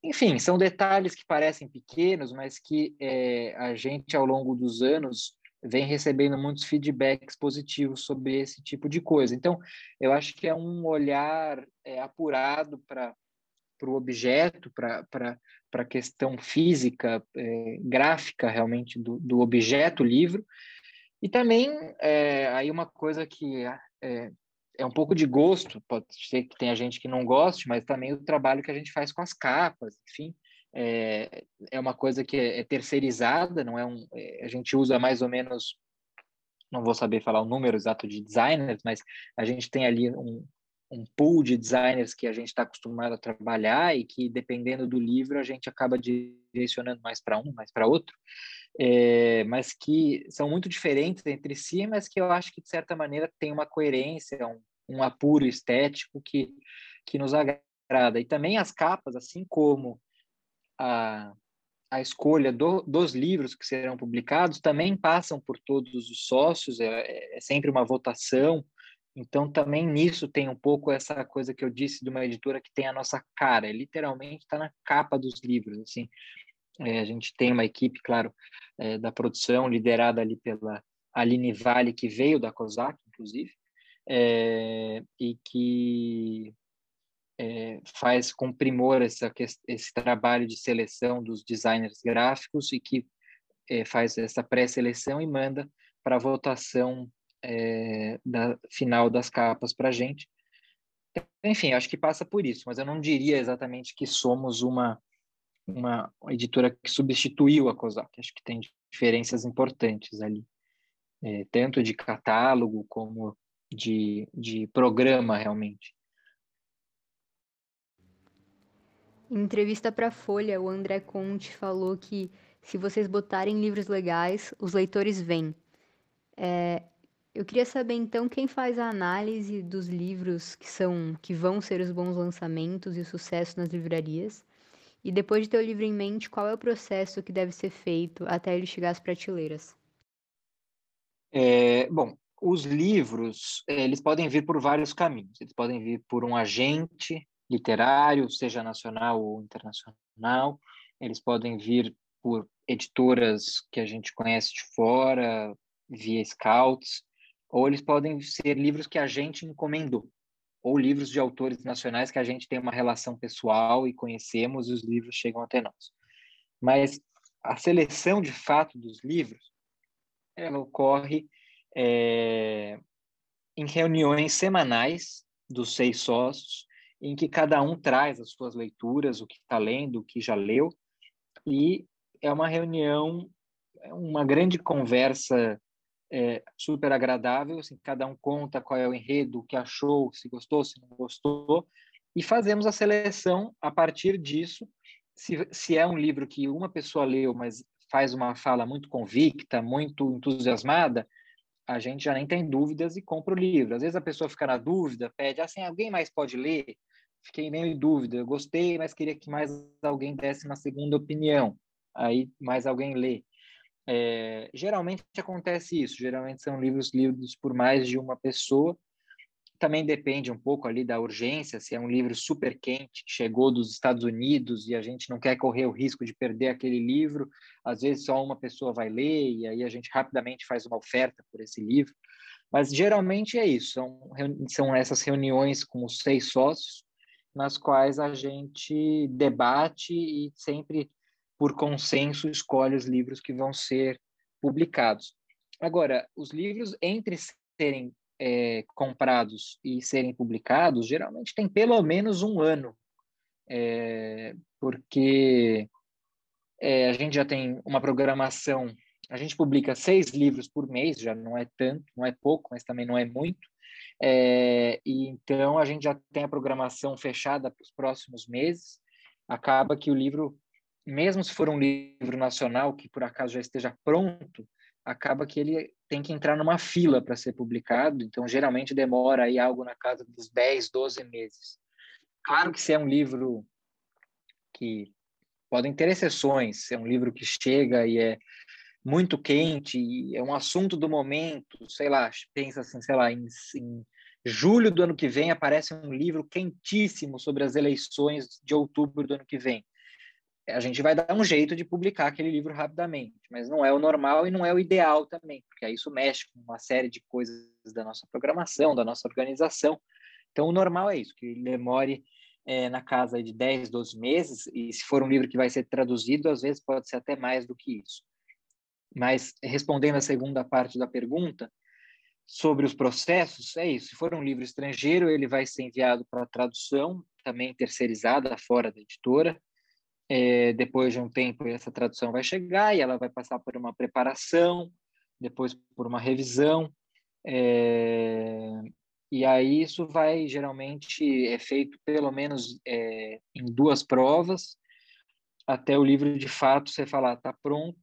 Enfim, 0.02 0.38
são 0.38 0.58
detalhes 0.58 1.14
que 1.14 1.26
parecem 1.26 1.68
pequenos, 1.68 2.32
mas 2.32 2.58
que 2.58 2.94
é, 3.00 3.54
a 3.56 3.74
gente, 3.74 4.16
ao 4.16 4.24
longo 4.24 4.54
dos 4.54 4.82
anos, 4.82 5.34
vem 5.64 5.86
recebendo 5.86 6.36
muitos 6.36 6.64
feedbacks 6.64 7.36
positivos 7.36 8.04
sobre 8.04 8.38
esse 8.38 8.62
tipo 8.62 8.88
de 8.88 9.00
coisa. 9.00 9.34
Então, 9.34 9.58
eu 10.00 10.12
acho 10.12 10.34
que 10.34 10.46
é 10.46 10.54
um 10.54 10.84
olhar 10.84 11.66
é, 11.84 12.00
apurado 12.00 12.78
para 12.86 13.14
para 13.76 13.90
o 13.90 13.96
objeto, 13.96 14.70
para 14.70 15.38
a 15.74 15.84
questão 15.84 16.38
física, 16.38 17.22
é, 17.36 17.76
gráfica 17.80 18.48
realmente 18.48 18.98
do, 18.98 19.18
do 19.18 19.40
objeto 19.40 20.04
livro. 20.04 20.46
E 21.20 21.28
também, 21.28 21.68
é, 22.00 22.46
aí 22.48 22.70
uma 22.70 22.86
coisa 22.86 23.26
que 23.26 23.64
é, 24.00 24.30
é 24.78 24.86
um 24.86 24.90
pouco 24.90 25.14
de 25.14 25.26
gosto, 25.26 25.82
pode 25.88 26.06
ser 26.10 26.44
que 26.44 26.56
tenha 26.56 26.74
gente 26.74 27.00
que 27.00 27.08
não 27.08 27.24
goste, 27.24 27.68
mas 27.68 27.84
também 27.84 28.12
o 28.12 28.24
trabalho 28.24 28.62
que 28.62 28.70
a 28.70 28.74
gente 28.74 28.92
faz 28.92 29.12
com 29.12 29.22
as 29.22 29.32
capas, 29.32 29.96
enfim, 30.08 30.34
é, 30.74 31.44
é 31.70 31.78
uma 31.78 31.94
coisa 31.94 32.24
que 32.24 32.36
é, 32.36 32.58
é 32.58 32.64
terceirizada, 32.64 33.62
não 33.62 33.78
é 33.78 33.86
um, 33.86 34.06
é, 34.12 34.44
a 34.44 34.48
gente 34.48 34.76
usa 34.76 34.98
mais 34.98 35.22
ou 35.22 35.28
menos, 35.28 35.78
não 36.70 36.82
vou 36.82 36.94
saber 36.94 37.22
falar 37.22 37.40
o 37.40 37.48
número 37.48 37.76
exato 37.76 38.08
de 38.08 38.20
designers, 38.20 38.80
mas 38.84 39.00
a 39.36 39.44
gente 39.44 39.70
tem 39.70 39.86
ali 39.86 40.10
um, 40.10 40.44
um 40.90 41.04
pool 41.16 41.44
de 41.44 41.56
designers 41.56 42.12
que 42.12 42.26
a 42.26 42.32
gente 42.32 42.48
está 42.48 42.62
acostumado 42.62 43.14
a 43.14 43.18
trabalhar 43.18 43.96
e 43.96 44.04
que, 44.04 44.28
dependendo 44.28 44.86
do 44.86 44.98
livro, 44.98 45.38
a 45.38 45.44
gente 45.44 45.68
acaba 45.68 45.96
direcionando 45.96 47.00
mais 47.02 47.22
para 47.22 47.38
um, 47.38 47.52
mais 47.52 47.70
para 47.72 47.86
outro, 47.86 48.16
é, 48.78 49.44
mas 49.44 49.72
que 49.72 50.26
são 50.28 50.50
muito 50.50 50.68
diferentes 50.68 51.24
entre 51.26 51.54
si, 51.54 51.86
mas 51.86 52.08
que 52.08 52.20
eu 52.20 52.32
acho 52.32 52.52
que, 52.52 52.60
de 52.60 52.68
certa 52.68 52.96
maneira, 52.96 53.32
tem 53.38 53.52
uma 53.52 53.64
coerência, 53.64 54.44
um, 54.46 54.60
um 54.88 55.02
apuro 55.04 55.46
estético 55.46 56.20
que, 56.20 56.50
que 57.06 57.16
nos 57.16 57.32
agrada. 57.32 58.18
E 58.18 58.24
também 58.24 58.58
as 58.58 58.72
capas, 58.72 59.14
assim 59.14 59.44
como 59.48 60.00
a, 60.78 61.32
a 61.90 62.00
escolha 62.00 62.52
do, 62.52 62.82
dos 62.82 63.14
livros 63.14 63.54
que 63.54 63.66
serão 63.66 63.96
publicados, 63.96 64.60
também 64.60 64.96
passam 64.96 65.40
por 65.40 65.58
todos 65.58 66.10
os 66.10 66.26
sócios, 66.26 66.80
é, 66.80 67.36
é 67.36 67.40
sempre 67.40 67.70
uma 67.70 67.84
votação, 67.84 68.64
então, 69.16 69.50
também 69.50 69.86
nisso 69.86 70.26
tem 70.26 70.48
um 70.48 70.56
pouco 70.56 70.90
essa 70.90 71.24
coisa 71.24 71.54
que 71.54 71.64
eu 71.64 71.70
disse 71.70 72.02
de 72.02 72.10
uma 72.10 72.24
editora 72.24 72.60
que 72.60 72.72
tem 72.74 72.88
a 72.88 72.92
nossa 72.92 73.24
cara, 73.36 73.70
literalmente 73.70 74.44
está 74.44 74.58
na 74.58 74.72
capa 74.84 75.16
dos 75.16 75.40
livros. 75.42 75.78
Assim, 75.78 76.08
é, 76.80 76.98
a 76.98 77.04
gente 77.04 77.32
tem 77.36 77.52
uma 77.52 77.64
equipe, 77.64 78.00
claro, 78.02 78.34
é, 78.76 78.98
da 78.98 79.12
produção 79.12 79.68
liderada 79.68 80.20
ali 80.20 80.36
pela 80.36 80.82
Aline 81.14 81.52
Vale, 81.52 81.92
que 81.92 82.08
veio 82.08 82.40
da 82.40 82.52
COSAC, 82.52 82.98
inclusive, 83.08 83.52
é, 84.08 85.02
e 85.20 85.38
que 85.44 86.52
é, 87.38 87.80
faz 87.96 88.32
com 88.32 88.52
primor 88.52 89.02
essa, 89.02 89.32
esse 89.66 89.92
trabalho 89.92 90.46
de 90.46 90.56
seleção 90.56 91.22
dos 91.22 91.42
designers 91.44 92.00
gráficos 92.04 92.72
e 92.72 92.80
que 92.80 93.06
é, 93.68 93.84
faz 93.84 94.16
essa 94.18 94.42
pré-seleção 94.42 95.20
e 95.20 95.26
manda 95.26 95.68
para 96.02 96.18
votação 96.18 97.10
é, 97.42 98.20
da 98.24 98.58
final 98.70 99.10
das 99.10 99.28
capas 99.28 99.72
para 99.72 99.88
a 99.88 99.92
gente. 99.92 100.28
Enfim, 101.42 101.72
acho 101.72 101.88
que 101.88 101.96
passa 101.96 102.24
por 102.24 102.44
isso, 102.44 102.64
mas 102.66 102.78
eu 102.78 102.84
não 102.84 103.00
diria 103.00 103.38
exatamente 103.38 103.94
que 103.94 104.06
somos 104.06 104.62
uma, 104.62 105.00
uma 105.66 106.12
editora 106.28 106.70
que 106.70 106.90
substituiu 106.90 107.68
a 107.68 107.76
COSAC. 107.76 108.08
Acho 108.18 108.34
que 108.34 108.42
tem 108.42 108.60
diferenças 108.90 109.44
importantes 109.44 110.20
ali, 110.20 110.44
tanto 111.52 111.82
de 111.82 111.94
catálogo 111.94 112.84
como 112.88 113.36
de, 113.72 114.26
de 114.34 114.66
programa, 114.68 115.36
realmente. 115.36 115.94
Em 119.34 119.40
entrevista 119.42 119.90
para 119.90 120.06
a 120.06 120.10
Folha, 120.12 120.60
o 120.60 120.68
André 120.68 121.00
Conte 121.00 121.56
falou 121.56 121.96
que 121.96 122.30
se 122.62 122.78
vocês 122.78 123.08
botarem 123.08 123.60
livros 123.60 123.88
legais, 123.88 124.54
os 124.60 124.72
leitores 124.72 125.20
vêm. 125.20 125.52
É, 126.36 126.84
eu 127.34 127.44
queria 127.44 127.66
saber 127.66 127.94
então 127.94 128.28
quem 128.28 128.46
faz 128.46 128.78
a 128.78 128.88
análise 128.88 129.60
dos 129.60 129.88
livros 129.88 130.54
que 130.54 130.70
são 130.70 131.18
que 131.20 131.34
vão 131.34 131.60
ser 131.60 131.80
os 131.80 131.90
bons 131.90 132.14
lançamentos 132.14 132.96
e 132.96 133.00
o 133.00 133.04
sucesso 133.04 133.58
nas 133.58 133.70
livrarias. 133.70 134.44
E 135.02 135.10
depois 135.10 135.42
de 135.42 135.48
ter 135.48 135.58
o 135.58 135.66
livro 135.66 135.82
em 135.82 135.92
mente, 135.92 136.30
qual 136.30 136.46
é 136.46 136.54
o 136.54 136.58
processo 136.58 137.20
que 137.20 137.32
deve 137.32 137.50
ser 137.50 137.70
feito 137.70 138.24
até 138.28 138.56
ele 138.56 138.66
chegar 138.66 138.90
às 138.90 139.00
prateleiras? 139.00 139.74
É, 141.32 141.90
bom, 141.90 142.16
os 142.40 142.64
livros 142.64 143.64
eles 143.66 144.00
podem 144.00 144.28
vir 144.28 144.46
por 144.46 144.60
vários 144.60 144.92
caminhos. 144.92 145.40
Eles 145.40 145.52
podem 145.52 145.82
vir 145.82 146.04
por 146.06 146.24
um 146.24 146.36
agente 146.36 147.26
literário, 147.50 148.30
seja 148.30 148.62
nacional 148.62 149.22
ou 149.22 149.42
internacional. 149.42 150.58
Eles 151.00 151.20
podem 151.20 151.58
vir 151.58 151.94
por 152.22 152.48
editoras 152.66 153.60
que 153.70 153.80
a 153.80 153.86
gente 153.86 154.14
conhece 154.14 154.52
de 154.54 154.62
fora, 154.74 155.54
via 155.88 156.24
scouts 156.24 157.04
ou 157.54 157.68
eles 157.68 157.80
podem 157.80 158.20
ser 158.20 158.58
livros 158.58 158.88
que 158.88 158.98
a 158.98 159.06
gente 159.06 159.46
encomendou, 159.46 160.10
ou 160.60 160.76
livros 160.76 161.08
de 161.08 161.20
autores 161.20 161.62
nacionais 161.62 162.10
que 162.10 162.18
a 162.18 162.24
gente 162.24 162.48
tem 162.48 162.58
uma 162.58 162.72
relação 162.72 163.16
pessoal 163.16 163.86
e 163.86 163.94
conhecemos 163.94 164.68
e 164.68 164.72
os 164.72 164.82
livros 164.82 165.14
chegam 165.14 165.40
até 165.40 165.60
nós. 165.62 165.92
Mas 166.60 167.00
a 167.44 167.56
seleção 167.56 168.20
de 168.20 168.32
fato 168.32 168.76
dos 168.76 169.04
livros, 169.04 169.52
ela 170.34 170.58
ocorre 170.58 171.28
é, 171.76 172.76
em 173.56 173.66
reuniões 173.68 174.32
semanais 174.32 175.24
dos 175.48 175.76
seis 175.76 176.00
sócios, 176.00 176.66
em 177.04 177.14
que 177.14 177.28
cada 177.28 177.60
um 177.60 177.78
traz 177.78 178.18
as 178.18 178.30
suas 178.30 178.54
leituras, 178.54 179.20
o 179.20 179.26
que 179.26 179.34
está 179.34 179.58
lendo, 179.58 180.00
o 180.00 180.04
que 180.04 180.22
já 180.22 180.34
leu, 180.34 180.70
e 181.46 181.86
é 182.22 182.32
uma 182.32 182.48
reunião, 182.48 183.28
é 183.82 183.92
uma 183.92 184.24
grande 184.24 184.58
conversa 184.58 185.60
é, 186.10 186.42
super 186.56 186.92
agradável, 186.92 187.58
assim, 187.58 187.78
cada 187.82 188.06
um 188.06 188.16
conta 188.16 188.58
qual 188.58 188.80
é 188.80 188.88
o 188.88 188.94
enredo, 188.94 189.40
o 189.40 189.42
que 189.42 189.54
achou, 189.54 190.10
se 190.14 190.30
gostou, 190.30 190.64
se 190.64 190.80
não 190.80 190.88
gostou, 190.96 191.68
e 192.16 192.22
fazemos 192.22 192.66
a 192.66 192.72
seleção 192.72 193.54
a 193.60 193.70
partir 193.70 194.16
disso. 194.16 194.66
Se, 195.14 195.46
se 195.52 195.76
é 195.76 195.86
um 195.86 195.98
livro 195.98 196.26
que 196.26 196.48
uma 196.48 196.70
pessoa 196.70 197.04
leu, 197.04 197.34
mas 197.34 197.62
faz 197.90 198.14
uma 198.14 198.34
fala 198.34 198.64
muito 198.64 198.88
convicta, 198.88 199.60
muito 199.60 200.10
entusiasmada, 200.10 201.06
a 201.68 201.78
gente 201.78 202.04
já 202.04 202.14
nem 202.14 202.26
tem 202.26 202.48
dúvidas 202.48 202.96
e 202.96 203.02
compra 203.02 203.34
o 203.34 203.38
livro. 203.38 203.74
Às 203.74 203.82
vezes 203.82 203.96
a 203.96 204.00
pessoa 204.00 204.30
fica 204.30 204.46
na 204.46 204.56
dúvida, 204.56 205.12
pede 205.16 205.42
assim, 205.42 205.62
alguém 205.62 205.90
mais 205.90 206.08
pode 206.08 206.36
ler? 206.36 206.74
Fiquei 207.24 207.50
meio 207.50 207.66
em 207.66 207.78
dúvida, 207.78 208.16
eu 208.16 208.26
gostei, 208.26 208.76
mas 208.76 208.92
queria 208.92 209.14
que 209.14 209.30
mais 209.30 209.50
alguém 209.82 210.14
desse 210.14 210.46
uma 210.46 210.56
segunda 210.56 210.96
opinião. 210.96 211.56
Aí 211.94 212.28
mais 212.38 212.66
alguém 212.66 212.94
lê. 212.94 213.24
É, 213.86 214.50
geralmente 214.54 215.02
acontece 215.18 215.82
isso, 215.82 215.96
geralmente 215.96 216.42
são 216.42 216.60
livros 216.60 216.92
lidos 216.92 217.36
por 217.36 217.54
mais 217.54 217.88
de 217.88 217.98
uma 217.98 218.16
pessoa. 218.16 218.76
Também 219.58 219.86
depende 219.86 220.30
um 220.30 220.38
pouco 220.38 220.66
ali 220.68 220.84
da 220.84 221.00
urgência, 221.00 221.60
se 221.60 221.74
é 221.74 221.80
um 221.80 221.88
livro 221.88 222.14
super 222.14 222.58
quente, 222.58 223.04
que 223.04 223.12
chegou 223.12 223.50
dos 223.52 223.70
Estados 223.70 224.04
Unidos 224.04 224.68
e 224.68 224.74
a 224.74 224.82
gente 224.82 225.08
não 225.08 225.18
quer 225.18 225.36
correr 225.36 225.64
o 225.64 225.70
risco 225.70 226.04
de 226.04 226.14
perder 226.14 226.48
aquele 226.48 226.78
livro, 226.78 227.28
às 227.64 227.80
vezes 227.80 228.04
só 228.04 228.22
uma 228.22 228.36
pessoa 228.36 228.72
vai 228.72 228.90
ler 228.90 229.30
e 229.30 229.46
aí 229.46 229.62
a 229.62 229.68
gente 229.68 229.88
rapidamente 229.92 230.44
faz 230.44 230.66
uma 230.66 230.76
oferta 230.76 231.24
por 231.30 231.40
esse 231.40 231.62
livro. 231.62 231.94
Mas 232.52 232.70
geralmente 232.74 233.38
é 233.38 233.46
isso, 233.46 233.72
são, 233.72 234.10
são 234.48 234.76
essas 234.76 235.02
reuniões 235.02 235.64
com 235.64 235.84
os 235.84 235.98
seis 235.98 236.30
sócios, 236.30 236.84
nas 237.34 237.56
quais 237.56 237.98
a 237.98 238.14
gente 238.14 239.08
debate 239.08 239.94
e 239.94 240.32
sempre 240.34 240.90
por 241.38 241.54
consenso, 241.54 242.28
escolhe 242.28 242.76
os 242.76 242.84
livros 242.84 243.20
que 243.20 243.32
vão 243.32 243.52
ser 243.52 244.00
publicados. 244.40 245.16
Agora, 245.60 246.08
os 246.16 246.32
livros, 246.32 246.76
entre 246.80 247.16
serem 247.60 247.94
é, 248.18 248.64
comprados 248.74 249.58
e 249.64 249.82
serem 249.82 250.14
publicados, 250.14 250.86
geralmente 250.86 251.34
tem 251.34 251.48
pelo 251.48 251.82
menos 251.82 252.22
um 252.22 252.40
ano, 252.40 252.76
é, 253.48 254.34
porque 254.60 255.68
é, 256.60 256.88
a 256.88 256.92
gente 256.92 257.14
já 257.14 257.24
tem 257.24 257.60
uma 257.64 257.80
programação. 257.80 258.74
A 259.10 259.16
gente 259.16 259.36
publica 259.36 259.74
seis 259.74 260.10
livros 260.10 260.48
por 260.48 260.68
mês, 260.68 260.98
já 260.98 261.14
não 261.14 261.36
é 261.36 261.46
tanto, 261.56 261.84
não 261.96 262.06
é 262.06 262.12
pouco, 262.12 262.48
mas 262.52 262.64
também 262.64 262.86
não 262.86 262.96
é 262.96 263.04
muito. 263.04 263.48
É, 264.02 264.80
e 264.84 265.08
então 265.08 265.58
a 265.58 265.64
gente 265.64 265.84
já 265.84 265.98
tem 266.12 266.24
a 266.24 266.28
programação 266.28 266.96
fechada 266.96 267.50
para 267.50 267.62
os 267.62 267.70
próximos 267.70 268.26
meses. 268.26 268.80
Acaba 269.28 269.76
que 269.76 269.90
o 269.90 269.94
livro 269.94 270.38
mesmo 270.86 271.24
se 271.24 271.32
for 271.32 271.48
um 271.48 271.58
livro 271.58 272.16
nacional 272.16 272.74
que 272.74 272.88
por 272.88 273.02
acaso 273.02 273.34
já 273.34 273.40
esteja 273.40 273.76
pronto, 273.82 274.46
acaba 274.84 275.26
que 275.26 275.40
ele 275.40 275.72
tem 275.88 276.02
que 276.02 276.12
entrar 276.12 276.36
numa 276.36 276.58
fila 276.58 277.00
para 277.00 277.16
ser 277.16 277.32
publicado, 277.32 278.02
então 278.02 278.28
geralmente 278.28 278.74
demora 278.74 279.24
aí 279.24 279.38
algo 279.38 279.64
na 279.64 279.74
casa 279.74 280.04
dos 280.06 280.28
10, 280.28 280.70
12 280.70 281.04
meses. 281.04 281.58
Claro 282.22 282.52
que 282.52 282.60
se 282.60 282.72
é 282.72 282.78
um 282.78 282.88
livro 282.88 283.46
que 284.52 284.92
podem 285.48 285.72
ter 285.72 285.88
exceções, 285.88 286.66
se 286.66 286.74
é 286.74 286.78
um 286.78 286.86
livro 286.86 287.12
que 287.12 287.24
chega 287.24 287.86
e 287.86 287.98
é 287.98 288.18
muito 288.84 289.16
quente, 289.16 290.14
é 290.14 290.22
um 290.22 290.34
assunto 290.34 290.76
do 290.76 290.88
momento, 290.88 291.58
sei 291.68 291.88
lá, 291.88 292.10
pensa 292.34 292.60
assim, 292.60 292.80
sei 292.82 292.94
lá, 292.94 293.10
em, 293.10 293.26
em 293.56 293.84
julho 294.24 294.70
do 294.70 294.82
ano 294.82 294.96
que 294.96 295.08
vem 295.08 295.30
aparece 295.30 295.72
um 295.74 295.92
livro 295.92 296.24
quentíssimo 296.24 297.18
sobre 297.18 297.44
as 297.44 297.56
eleições 297.56 298.40
de 298.44 298.54
outubro 298.54 299.06
do 299.06 299.14
ano 299.14 299.24
que 299.26 299.38
vem 299.38 299.64
a 300.48 300.60
gente 300.60 300.82
vai 300.82 300.94
dar 300.94 301.12
um 301.12 301.24
jeito 301.24 301.56
de 301.56 301.64
publicar 301.64 302.06
aquele 302.06 302.30
livro 302.30 302.52
rapidamente, 302.52 303.14
mas 303.30 303.48
não 303.48 303.64
é 303.64 303.72
o 303.72 303.78
normal 303.78 304.26
e 304.26 304.30
não 304.30 304.44
é 304.44 304.52
o 304.52 304.58
ideal 304.58 305.06
também, 305.06 305.42
porque 305.48 305.66
isso 305.68 305.90
mexe 305.90 306.26
com 306.32 306.40
uma 306.40 306.58
série 306.58 306.90
de 306.90 307.00
coisas 307.08 307.48
da 307.74 307.82
nossa 307.82 308.06
programação, 308.12 308.74
da 308.74 308.84
nossa 308.84 309.08
organização. 309.08 309.80
Então, 310.32 310.46
o 310.46 310.52
normal 310.52 310.90
é 310.90 310.98
isso, 310.98 311.14
que 311.16 311.34
demore 311.42 312.04
é, 312.46 312.68
na 312.68 312.82
casa 312.82 313.22
de 313.22 313.32
10, 313.32 313.70
12 313.70 313.98
meses, 313.98 314.46
e 314.48 314.70
se 314.72 314.84
for 314.84 315.02
um 315.02 315.08
livro 315.08 315.28
que 315.28 315.36
vai 315.36 315.48
ser 315.48 315.64
traduzido, 315.64 316.28
às 316.28 316.42
vezes 316.42 316.62
pode 316.62 316.88
ser 316.88 316.96
até 316.96 317.16
mais 317.16 317.46
do 317.46 317.54
que 317.54 317.80
isso. 317.80 318.02
Mas, 318.94 319.34
respondendo 319.42 319.96
a 319.96 320.00
segunda 320.00 320.44
parte 320.44 320.78
da 320.78 320.86
pergunta, 320.86 321.50
sobre 322.26 322.64
os 322.64 322.74
processos, 322.74 323.56
é 323.56 323.66
isso. 323.66 323.88
Se 323.88 323.96
for 323.96 324.14
um 324.14 324.22
livro 324.22 324.42
estrangeiro, 324.42 325.10
ele 325.10 325.26
vai 325.26 325.44
ser 325.46 325.64
enviado 325.64 326.06
para 326.10 326.26
tradução, 326.26 327.04
também 327.22 327.54
terceirizada, 327.54 328.36
fora 328.38 328.70
da 328.72 328.80
editora, 328.80 329.40
é, 330.08 330.52
depois 330.52 330.92
de 330.92 331.00
um 331.00 331.08
tempo, 331.08 331.46
essa 331.48 331.70
tradução 331.70 332.12
vai 332.12 332.22
chegar 332.22 332.74
e 332.74 332.80
ela 332.80 332.98
vai 332.98 333.08
passar 333.08 333.38
por 333.38 333.56
uma 333.56 333.74
preparação, 333.74 334.70
depois 335.20 335.54
por 335.74 335.86
uma 335.86 335.98
revisão. 335.98 336.72
É, 337.26 338.60
e 339.10 339.24
aí 339.24 339.62
isso 339.62 339.86
vai 339.86 340.26
geralmente 340.26 341.26
é 341.26 341.38
feito 341.38 341.78
pelo 341.86 342.10
menos 342.10 342.60
é, 342.66 343.18
em 343.34 343.46
duas 343.46 343.82
provas 343.82 344.58
até 345.46 345.78
o 345.78 345.84
livro 345.84 346.18
de 346.18 346.28
fato 346.28 346.70
você 346.70 346.84
falar 346.84 347.14
está 347.14 347.32
pronto, 347.32 347.78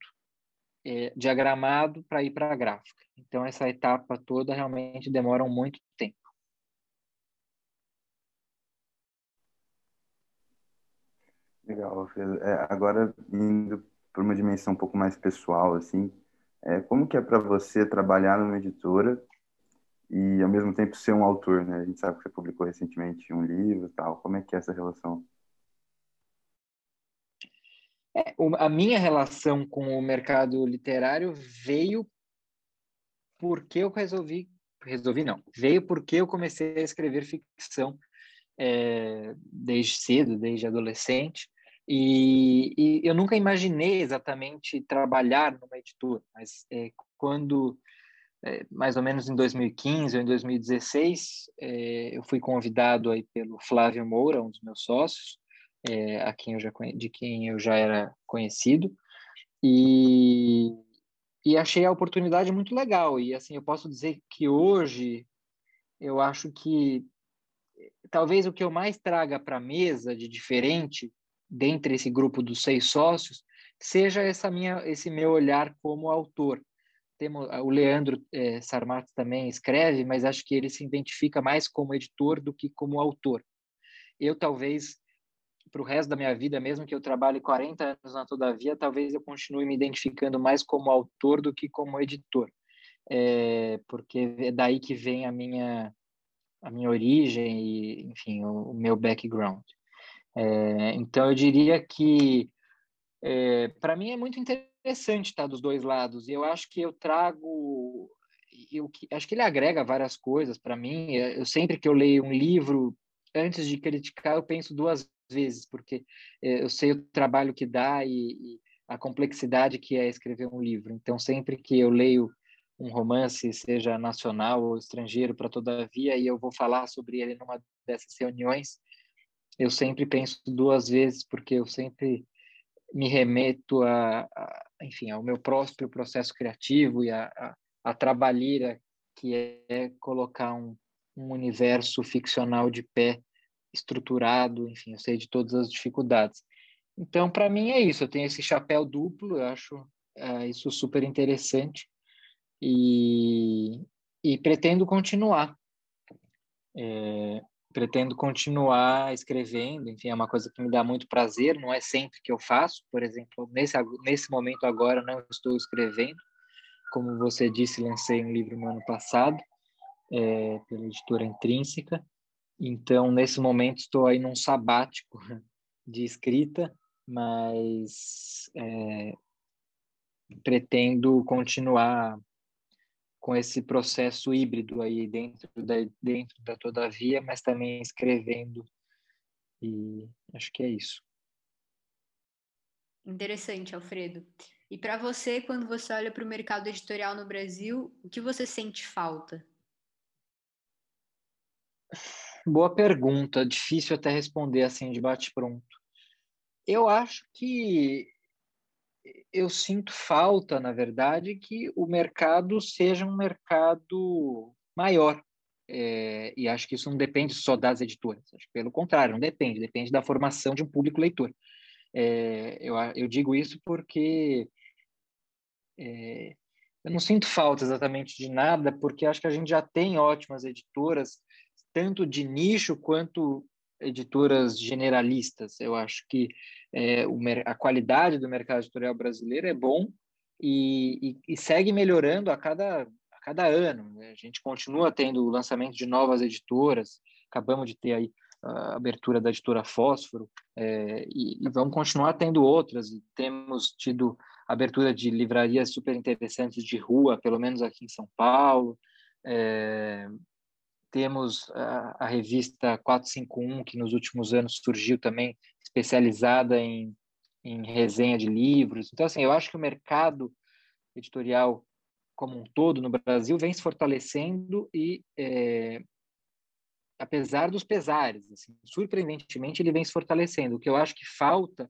é, 0.86 1.14
diagramado 1.16 2.04
para 2.04 2.24
ir 2.24 2.32
para 2.32 2.52
a 2.52 2.56
gráfica. 2.56 3.02
Então 3.18 3.46
essa 3.46 3.68
etapa 3.70 4.18
toda 4.18 4.54
realmente 4.54 5.10
demora 5.10 5.46
muito 5.46 5.80
tempo. 5.98 6.16
Legal, 11.66 12.10
é, 12.42 12.68
agora 12.70 13.14
indo 13.32 13.84
para 14.12 14.24
uma 14.24 14.36
dimensão 14.36 14.74
um 14.74 14.76
pouco 14.76 14.98
mais 14.98 15.16
pessoal, 15.16 15.76
assim, 15.76 16.12
é, 16.64 16.82
como 16.82 17.08
que 17.08 17.16
é 17.16 17.22
para 17.22 17.40
você 17.40 17.86
trabalhar 17.86 18.38
numa 18.38 18.58
editora 18.58 19.22
e 20.10 20.42
ao 20.42 20.50
mesmo 20.50 20.74
tempo 20.74 20.96
ser 20.96 21.14
um 21.14 21.24
autor, 21.24 21.64
né? 21.66 21.78
A 21.78 21.86
gente 21.86 22.00
sabe 22.00 22.18
que 22.18 22.24
você 22.24 22.30
publicou 22.30 22.68
recentemente 22.68 23.34
um 23.34 23.44
livro, 23.44 23.88
tal. 23.90 24.18
Como 24.18 24.36
é 24.36 24.42
que 24.42 24.54
é 24.56 24.60
essa 24.60 24.74
relação? 24.74 25.24
É, 28.16 28.36
a 28.58 28.70
minha 28.70 29.00
relação 29.00 29.66
com 29.66 29.98
o 29.98 30.02
mercado 30.02 30.66
literário 30.66 31.34
veio 31.34 32.06
porque 33.38 33.80
eu 33.80 33.90
resolvi, 33.90 34.50
resolvi 34.84 35.24
não, 35.24 35.42
veio 35.56 35.82
porque 35.82 36.18
eu 36.18 36.28
comecei 36.28 36.76
a 36.76 36.82
escrever 36.82 37.24
ficção 37.24 37.98
é, 38.58 39.34
desde 39.38 39.98
cedo, 39.98 40.38
desde 40.38 40.68
adolescente. 40.68 41.50
E, 41.88 42.74
e, 42.78 43.02
eu 43.04 43.16
nunca 43.16 43.36
imaginei 43.36 44.02
exatamente 44.02 44.82
trabalhar 44.82 45.58
numa 45.60 45.78
editora, 45.78 46.22
mas 46.36 46.66
é, 46.72 46.92
quando 47.18 47.78
é, 48.46 48.66
mais 48.72 48.96
ou 48.96 49.04
menos 49.04 49.28
em 49.30 49.36
2015 49.36 50.16
ou 50.16 50.24
em 50.24 50.26
2016, 50.26 51.50
é, 51.60 52.18
eu 52.18 52.24
fui 52.24 52.40
convidado 52.40 53.10
aí 53.10 53.24
pelo 53.34 53.60
Flávio 53.60 54.06
Moura, 54.06 54.42
um 54.42 54.50
dos 54.50 54.62
meus 54.62 54.84
sócios, 54.84 55.40
é, 55.88 56.22
a 56.22 56.34
quem 56.34 56.54
eu 56.54 56.60
já, 56.60 56.72
de 56.96 57.10
quem 57.10 57.48
eu 57.48 57.60
já 57.60 57.76
era 57.76 58.14
conhecido, 58.26 58.94
e, 59.64 60.72
e 61.46 61.58
achei 61.58 61.86
a 61.86 61.92
oportunidade 61.92 62.52
muito 62.52 62.74
legal. 62.76 63.20
E 63.20 63.34
assim, 63.34 63.56
eu 63.56 63.62
posso 63.62 63.88
dizer 63.90 64.20
que 64.30 64.48
hoje 64.48 65.26
eu 66.00 66.20
acho 66.20 66.52
que 66.52 67.06
talvez 68.10 68.46
o 68.46 68.54
que 68.54 68.64
eu 68.64 68.72
mais 68.72 68.98
traga 68.98 69.40
para 69.40 69.58
a 69.58 69.62
mesa 69.62 70.16
de 70.16 70.28
diferente 70.28 71.12
dentre 71.50 71.96
esse 71.96 72.10
grupo 72.10 72.42
dos 72.42 72.62
seis 72.62 72.86
sócios 72.86 73.44
seja 73.80 74.22
essa 74.22 74.50
minha 74.50 74.82
esse 74.86 75.10
meu 75.10 75.32
olhar 75.32 75.76
como 75.82 76.10
autor. 76.10 76.62
Temos 77.18 77.48
o 77.48 77.70
Leandro 77.70 78.20
é, 78.32 78.60
também 79.16 79.48
escreve 79.48 80.04
mas 80.04 80.26
acho 80.26 80.44
que 80.44 80.56
ele 80.56 80.70
se 80.70 80.84
identifica 80.84 81.42
mais 81.42 81.68
como 81.68 81.94
editor 81.94 82.42
do 82.42 82.54
que 82.54 82.70
como 82.70 83.00
autor. 83.00 83.44
Eu 84.20 84.36
talvez 84.36 85.01
para 85.72 85.82
o 85.82 85.86
resto 85.86 86.10
da 86.10 86.16
minha 86.16 86.36
vida 86.36 86.60
mesmo 86.60 86.86
que 86.86 86.94
eu 86.94 87.02
trabalhe 87.02 87.40
40 87.40 87.84
anos 87.84 88.14
na 88.14 88.26
Todavia 88.26 88.76
talvez 88.76 89.14
eu 89.14 89.22
continue 89.22 89.66
me 89.66 89.76
identificando 89.76 90.40
mais 90.40 90.64
como 90.64 90.92
autor 90.92 91.42
do 91.42 91.54
que 91.54 91.70
como 91.70 92.00
editor 92.00 92.52
é, 93.10 93.80
porque 93.88 94.36
é 94.38 94.52
daí 94.52 94.80
que 94.80 94.94
vem 94.94 95.26
a 95.26 95.32
minha 95.32 95.94
a 96.62 96.70
minha 96.70 96.90
origem 96.90 97.60
e 97.60 98.02
enfim 98.04 98.44
o, 98.44 98.72
o 98.72 98.74
meu 98.74 98.96
background 98.96 99.64
é, 100.36 100.94
então, 100.94 101.28
eu 101.28 101.36
diria 101.36 101.80
que, 101.80 102.50
é, 103.22 103.68
para 103.80 103.96
mim, 103.96 104.12
é 104.12 104.18
muito 104.18 104.40
interessante 104.40 105.28
estar 105.28 105.48
dos 105.48 105.62
dois 105.62 105.84
lados. 105.84 106.28
Eu 106.28 106.44
acho 106.44 106.70
que 106.70 106.82
eu 106.82 106.94
trago. 106.94 108.10
Eu, 108.72 108.90
acho 109.14 109.28
que 109.28 109.36
ele 109.36 109.42
agrega 109.42 109.84
várias 109.84 110.16
coisas 110.16 110.58
para 110.58 110.76
mim. 110.76 111.16
É, 111.18 111.40
eu 111.40 111.46
sempre 111.46 111.78
que 111.78 111.88
eu 111.88 111.94
leio 111.94 112.24
um 112.24 112.32
livro, 112.32 112.96
antes 113.36 113.68
de 113.68 113.78
criticar, 113.78 114.36
eu 114.36 114.44
penso 114.44 114.76
duas 114.76 115.10
vezes, 115.32 115.66
porque 115.66 116.06
é, 116.42 116.64
eu 116.64 116.70
sei 116.70 116.92
o 116.92 117.02
trabalho 117.02 117.54
que 117.54 117.66
dá 117.66 118.06
e, 118.06 118.10
e 118.10 118.60
a 118.88 118.98
complexidade 118.98 119.80
que 119.80 119.96
é 119.96 120.08
escrever 120.08 120.48
um 120.48 120.62
livro. 120.62 120.94
Então, 120.94 121.18
sempre 121.18 121.58
que 121.58 121.80
eu 121.80 121.90
leio 121.90 122.30
um 122.78 122.90
romance, 122.90 123.54
seja 123.54 123.98
nacional 123.98 124.64
ou 124.64 124.78
estrangeiro, 124.78 125.36
para 125.36 125.50
todavia, 125.50 126.18
e 126.18 126.26
eu 126.26 126.38
vou 126.38 126.52
falar 126.54 126.88
sobre 126.88 127.22
ele 127.22 127.36
numa 127.36 127.62
dessas 127.86 128.16
reuniões, 128.20 128.80
eu 129.58 129.70
sempre 129.70 130.06
penso 130.06 130.42
duas 130.46 130.90
vezes, 130.90 131.24
porque 131.24 131.56
eu 131.56 131.68
sempre 131.68 132.26
me 132.94 133.08
remeto 133.08 133.84
a, 133.84 134.22
a 134.22 134.66
enfim, 134.82 135.12
ao 135.12 135.24
meu 135.24 135.38
próprio 135.38 135.88
processo 135.88 136.34
criativo 136.34 137.04
e 137.04 137.12
a, 137.12 137.26
a, 137.38 137.56
a 137.84 137.94
trabalheira 137.94 138.82
que 139.16 139.36
é, 139.36 139.62
é 139.70 139.90
colocar 140.00 140.54
um, 140.54 140.76
um 141.16 141.32
universo 141.32 142.04
ficcional 142.04 142.70
de 142.70 142.84
pé, 142.84 143.22
estruturado, 143.74 144.70
enfim, 144.70 144.94
eu 144.94 145.00
sei 145.00 145.18
de 145.18 145.30
todas 145.30 145.54
as 145.54 145.70
dificuldades. 145.70 146.44
Então, 146.98 147.30
para 147.30 147.50
mim 147.50 147.72
é 147.72 147.80
isso, 147.80 148.04
eu 148.04 148.08
tenho 148.08 148.26
esse 148.26 148.42
chapéu 148.42 148.86
duplo, 148.86 149.38
eu 149.38 149.46
acho 149.46 149.86
é, 150.16 150.48
isso 150.48 150.70
super 150.70 151.04
interessante 151.04 151.88
e, 152.62 153.82
e 154.24 154.38
pretendo 154.38 154.86
continuar. 154.86 155.56
É, 156.76 157.42
pretendo 157.72 158.16
continuar 158.16 159.14
escrevendo, 159.14 159.90
enfim, 159.90 160.10
é 160.10 160.14
uma 160.16 160.28
coisa 160.28 160.52
que 160.54 160.62
me 160.62 160.70
dá 160.70 160.84
muito 160.84 161.08
prazer, 161.08 161.58
não 161.60 161.74
é 161.74 161.80
sempre 161.80 162.20
que 162.24 162.32
eu 162.32 162.38
faço, 162.38 162.84
por 162.92 163.02
exemplo, 163.02 163.50
nesse, 163.52 163.78
nesse 164.04 164.30
momento 164.30 164.66
agora 164.66 165.02
não 165.02 165.24
estou 165.32 165.56
escrevendo, 165.56 166.18
como 166.92 167.18
você 167.18 167.50
disse, 167.50 167.82
lancei 167.82 168.24
um 168.24 168.32
livro 168.32 168.58
no 168.58 168.70
ano 168.70 168.84
passado, 168.86 169.38
é, 170.12 170.60
pela 170.68 170.86
editora 170.86 171.24
Intrínseca, 171.24 172.06
então 172.64 173.12
nesse 173.12 173.40
momento 173.40 173.80
estou 173.80 174.06
aí 174.06 174.20
num 174.20 174.36
sabático 174.36 175.20
de 175.86 176.04
escrita, 176.04 176.72
mas 177.08 178.50
é, 178.56 179.14
pretendo 180.44 181.24
continuar 181.26 182.20
com 183.20 183.36
esse 183.36 183.62
processo 183.62 184.34
híbrido 184.34 184.82
aí 184.82 185.08
dentro 185.08 185.50
da, 185.56 185.76
dentro 186.02 186.42
da 186.44 186.56
Todavia, 186.56 187.22
mas 187.22 187.42
também 187.42 187.82
escrevendo. 187.82 188.64
E 189.62 190.08
acho 190.34 190.52
que 190.52 190.64
é 190.64 190.70
isso. 190.70 191.04
Interessante, 193.06 193.76
Alfredo. 193.76 194.26
E 194.70 194.78
para 194.78 194.98
você, 194.98 195.42
quando 195.42 195.68
você 195.68 195.94
olha 195.94 196.12
para 196.12 196.24
o 196.24 196.28
mercado 196.28 196.68
editorial 196.68 197.16
no 197.16 197.26
Brasil, 197.26 197.94
o 198.04 198.10
que 198.10 198.22
você 198.22 198.46
sente 198.46 198.88
falta? 198.88 199.46
Boa 202.46 202.74
pergunta, 202.74 203.46
difícil 203.46 203.96
até 203.96 204.10
responder 204.10 204.64
assim 204.64 204.92
de 204.92 205.00
bate 205.00 205.32
pronto. 205.34 205.64
Eu 206.66 206.90
acho 206.90 207.24
que 207.34 208.08
eu 209.32 209.48
sinto 209.50 209.94
falta, 209.94 210.60
na 210.60 210.72
verdade, 210.72 211.36
que 211.36 211.72
o 211.76 211.86
mercado 211.86 212.60
seja 212.60 213.06
um 213.06 213.16
mercado 213.16 214.54
maior. 214.76 215.22
É, 215.70 216.34
e 216.36 216.48
acho 216.48 216.68
que 216.68 216.76
isso 216.76 216.90
não 216.90 216.98
depende 216.98 217.34
só 217.34 217.56
das 217.56 217.80
editoras. 217.80 218.24
Acho 218.34 218.46
que, 218.48 218.54
pelo 218.54 218.72
contrário, 218.72 219.14
não 219.14 219.20
depende. 219.20 219.60
Depende 219.60 219.92
da 219.92 220.02
formação 220.02 220.56
de 220.56 220.64
um 220.64 220.68
público 220.68 221.00
leitor. 221.00 221.34
É, 221.94 222.58
eu, 222.60 222.76
eu 222.96 223.08
digo 223.08 223.36
isso 223.36 223.60
porque 223.64 224.50
é, 225.78 226.36
eu 226.84 226.92
não 226.92 227.00
sinto 227.00 227.28
falta 227.28 227.64
exatamente 227.64 228.18
de 228.18 228.30
nada, 228.30 228.72
porque 228.72 229.06
acho 229.06 229.22
que 229.22 229.28
a 229.28 229.32
gente 229.32 229.50
já 229.50 229.62
tem 229.62 229.98
ótimas 229.98 230.44
editoras, 230.44 231.22
tanto 231.74 232.06
de 232.06 232.24
nicho 232.24 232.76
quanto 232.76 233.46
editoras 233.80 234.60
generalistas. 234.60 235.60
Eu 235.60 235.76
acho 235.76 236.06
que 236.08 236.30
é, 236.74 237.06
o, 237.08 237.20
a 237.46 237.56
qualidade 237.56 238.18
do 238.18 238.30
mercado 238.30 238.62
editorial 238.62 238.94
brasileiro 238.94 239.48
é 239.48 239.54
bom 239.54 239.88
e, 240.40 241.18
e, 241.28 241.34
e 241.34 241.38
segue 241.38 241.72
melhorando 241.72 242.32
a 242.32 242.38
cada, 242.38 242.84
a 242.84 243.20
cada 243.22 243.46
ano. 243.48 243.90
Né? 243.94 244.12
A 244.12 244.16
gente 244.16 244.42
continua 244.42 244.92
tendo 244.92 245.24
o 245.24 245.30
lançamento 245.30 245.76
de 245.76 245.86
novas 245.86 246.22
editoras, 246.22 247.00
acabamos 247.30 247.68
de 247.68 247.78
ter 247.78 247.94
aí 247.94 248.12
a 248.44 248.76
abertura 248.76 249.22
da 249.22 249.30
editora 249.30 249.64
Fósforo, 249.64 250.28
é, 250.56 251.06
e, 251.08 251.46
e, 251.46 251.50
vamos 251.50 251.74
continuar 251.74 252.14
tendo 252.14 252.44
outras. 252.44 252.90
Temos 253.16 253.72
tido 253.72 254.18
abertura 254.48 254.94
de 254.94 255.12
livrarias 255.12 255.72
super 255.72 255.96
interessantes 255.96 256.64
de 256.64 256.76
rua, 256.78 257.20
pelo 257.22 257.40
menos 257.40 257.62
aqui 257.62 257.86
em 257.86 257.90
São 257.90 258.10
Paulo. 258.18 258.78
É, 259.24 260.08
temos 260.92 261.50
a, 261.52 262.06
a, 262.06 262.08
revista 262.08 262.78
451, 262.78 263.64
que 263.64 263.78
nos 263.78 263.94
últimos 263.94 264.34
anos 264.34 264.60
surgiu 264.64 265.00
também 265.00 265.38
especializada 265.64 266.60
em, 266.60 266.96
em 267.44 267.66
resenha 267.66 268.18
de 268.18 268.28
livros. 268.28 268.90
Então, 268.92 269.06
assim, 269.06 269.24
eu 269.24 269.32
acho 269.32 269.50
que 269.50 269.56
o 269.56 269.60
mercado 269.60 270.32
editorial 270.96 271.66
como 272.16 272.38
um 272.38 272.44
todo 272.54 272.82
no 272.82 272.90
Brasil 272.90 273.36
vem 273.38 273.52
se 273.52 273.64
fortalecendo 273.64 274.70
e, 274.72 275.04
é, 275.18 275.82
apesar 277.00 277.50
dos 277.50 277.64
pesares, 277.64 278.32
assim, 278.32 278.56
surpreendentemente, 278.64 279.62
ele 279.62 279.72
vem 279.72 279.84
se 279.84 279.92
fortalecendo. 279.92 280.56
O 280.56 280.60
que 280.60 280.70
eu 280.70 280.76
acho 280.76 280.94
que 280.94 281.04
falta, 281.04 281.68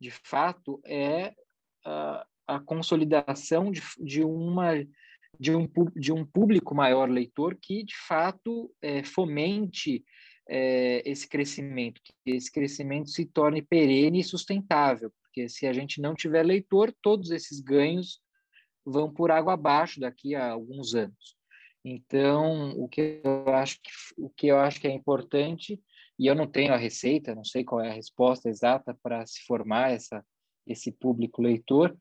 de 0.00 0.10
fato, 0.10 0.80
é 0.86 1.34
a, 1.84 2.26
a 2.46 2.60
consolidação 2.60 3.70
de, 3.70 3.82
de 3.98 4.24
uma 4.24 4.72
de 5.38 5.54
um, 5.54 5.68
de 5.96 6.12
um 6.12 6.24
público 6.24 6.74
maior 6.74 7.08
leitor 7.08 7.56
que, 7.60 7.82
de 7.82 7.96
fato, 7.96 8.72
é, 8.80 9.02
fomente 9.02 10.04
é, 10.48 11.02
esse 11.08 11.28
crescimento, 11.28 12.00
que 12.04 12.12
esse 12.32 12.50
crescimento 12.50 13.10
se 13.10 13.24
torne 13.24 13.62
perene 13.62 14.20
e 14.20 14.24
sustentável, 14.24 15.12
porque 15.22 15.48
se 15.48 15.66
a 15.66 15.72
gente 15.72 16.00
não 16.00 16.14
tiver 16.14 16.42
leitor, 16.42 16.94
todos 17.00 17.30
esses 17.30 17.60
ganhos 17.60 18.20
vão 18.84 19.12
por 19.12 19.30
água 19.30 19.54
abaixo 19.54 20.00
daqui 20.00 20.34
a 20.34 20.50
alguns 20.50 20.94
anos. 20.94 21.36
Então, 21.84 22.70
o 22.78 22.88
que 22.88 23.20
eu 23.24 23.48
acho 23.54 23.80
que, 23.82 23.90
o 24.16 24.30
que, 24.30 24.46
eu 24.46 24.58
acho 24.58 24.80
que 24.80 24.86
é 24.86 24.92
importante, 24.92 25.80
e 26.18 26.26
eu 26.26 26.34
não 26.34 26.46
tenho 26.46 26.72
a 26.72 26.76
receita, 26.76 27.34
não 27.34 27.44
sei 27.44 27.64
qual 27.64 27.80
é 27.80 27.90
a 27.90 27.94
resposta 27.94 28.48
exata 28.48 28.96
para 29.02 29.26
se 29.26 29.44
formar 29.44 29.90
essa, 29.90 30.24
esse 30.66 30.92
público 30.92 31.42
leitor, 31.42 31.96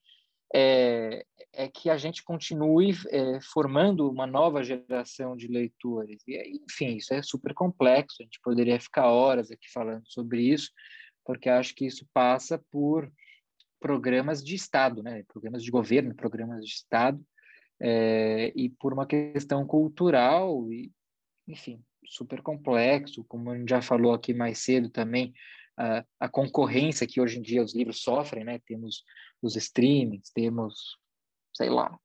é, 0.53 1.25
é 1.53 1.67
que 1.67 1.89
a 1.89 1.97
gente 1.97 2.23
continue 2.23 2.93
é, 3.09 3.39
formando 3.41 4.09
uma 4.09 4.27
nova 4.27 4.63
geração 4.63 5.35
de 5.35 5.47
leitores. 5.47 6.21
E, 6.27 6.61
enfim, 6.69 6.97
isso 6.97 7.13
é 7.13 7.21
super 7.21 7.53
complexo, 7.53 8.17
a 8.19 8.23
gente 8.23 8.39
poderia 8.41 8.79
ficar 8.79 9.07
horas 9.07 9.51
aqui 9.51 9.69
falando 9.71 10.03
sobre 10.05 10.41
isso, 10.41 10.71
porque 11.25 11.49
acho 11.49 11.73
que 11.75 11.85
isso 11.85 12.05
passa 12.13 12.63
por 12.71 13.11
programas 13.79 14.43
de 14.43 14.55
Estado, 14.55 15.01
né? 15.01 15.23
programas 15.27 15.63
de 15.63 15.71
governo, 15.71 16.15
programas 16.15 16.63
de 16.63 16.71
Estado, 16.71 17.19
é, 17.81 18.51
e 18.55 18.69
por 18.69 18.93
uma 18.93 19.07
questão 19.07 19.65
cultural, 19.65 20.71
e, 20.71 20.91
enfim, 21.47 21.83
super 22.05 22.41
complexo, 22.41 23.23
como 23.27 23.49
a 23.49 23.57
gente 23.57 23.69
já 23.69 23.81
falou 23.81 24.13
aqui 24.13 24.33
mais 24.33 24.59
cedo 24.59 24.89
também, 24.89 25.33
a, 25.77 26.29
concorrência 26.29 27.07
que 27.07 27.19
hoje 27.19 27.39
em 27.39 27.41
dia 27.41 27.63
os 27.63 27.75
livros 27.75 28.01
sofrem, 28.01 28.43
né? 28.43 28.59
Temos 28.65 29.03
os 29.41 29.55
streamings, 29.55 30.31
temos, 30.31 30.97
sei 31.53 31.69
lá, 31.69 31.97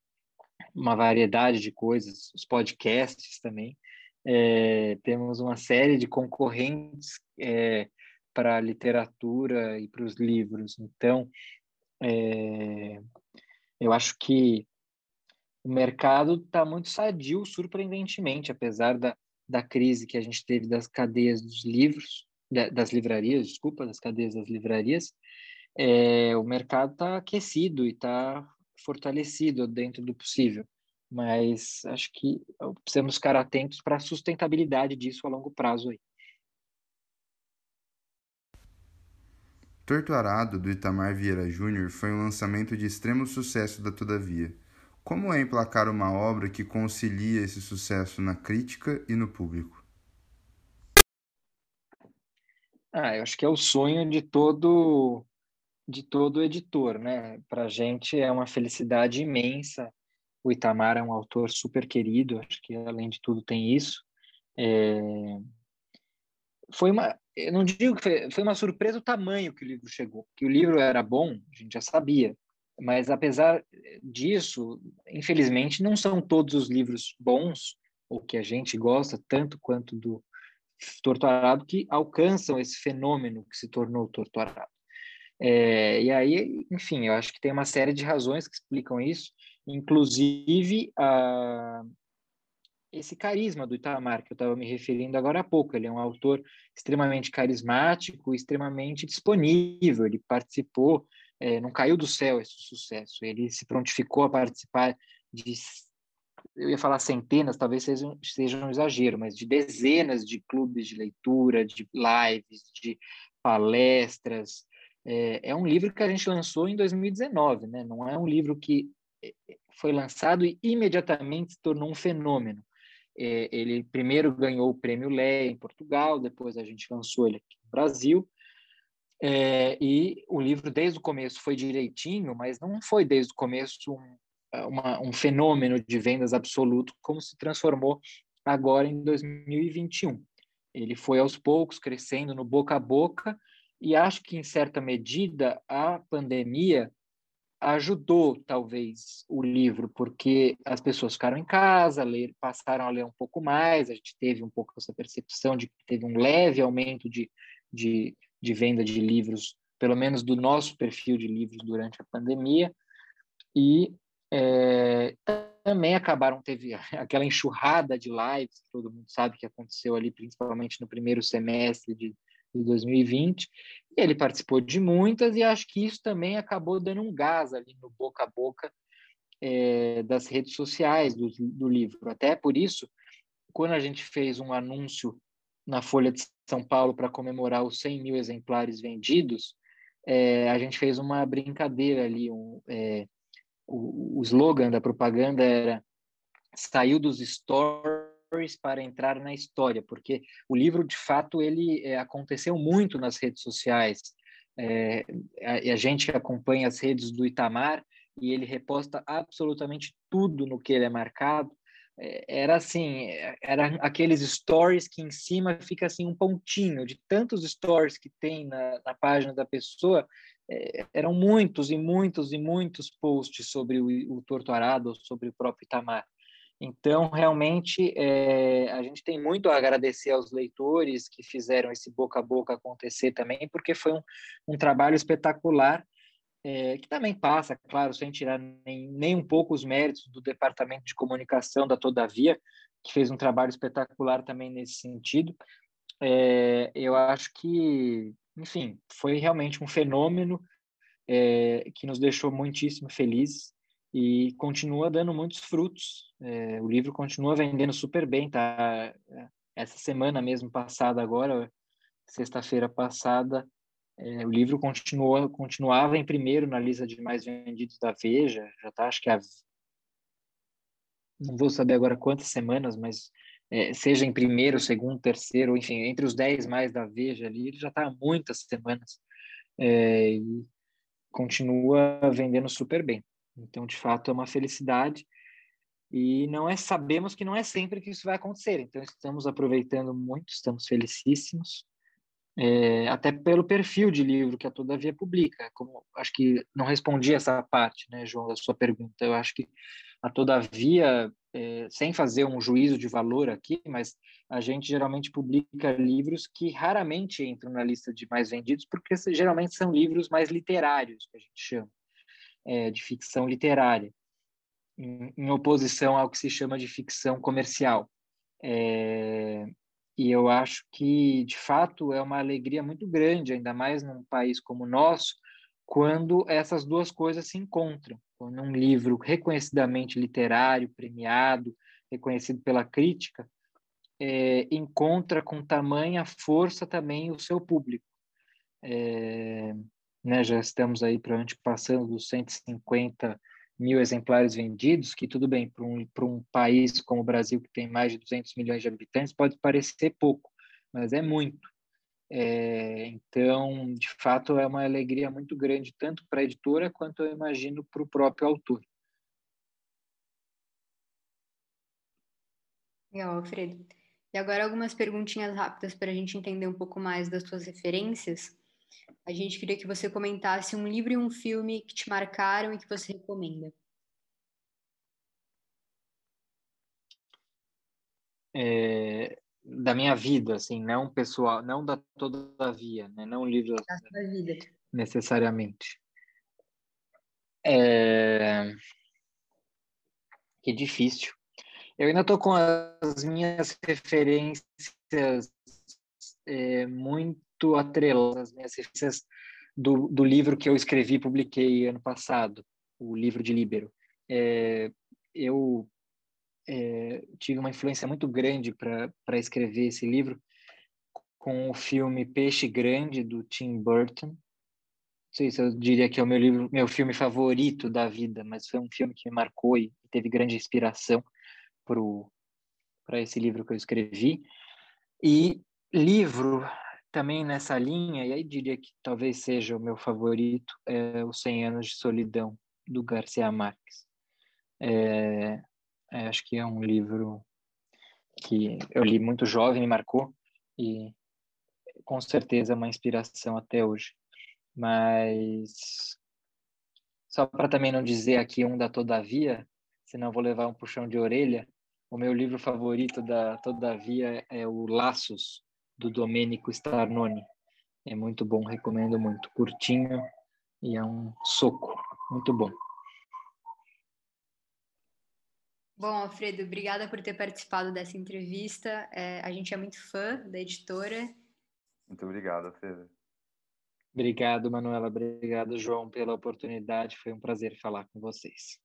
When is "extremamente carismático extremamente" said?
96.74-99.06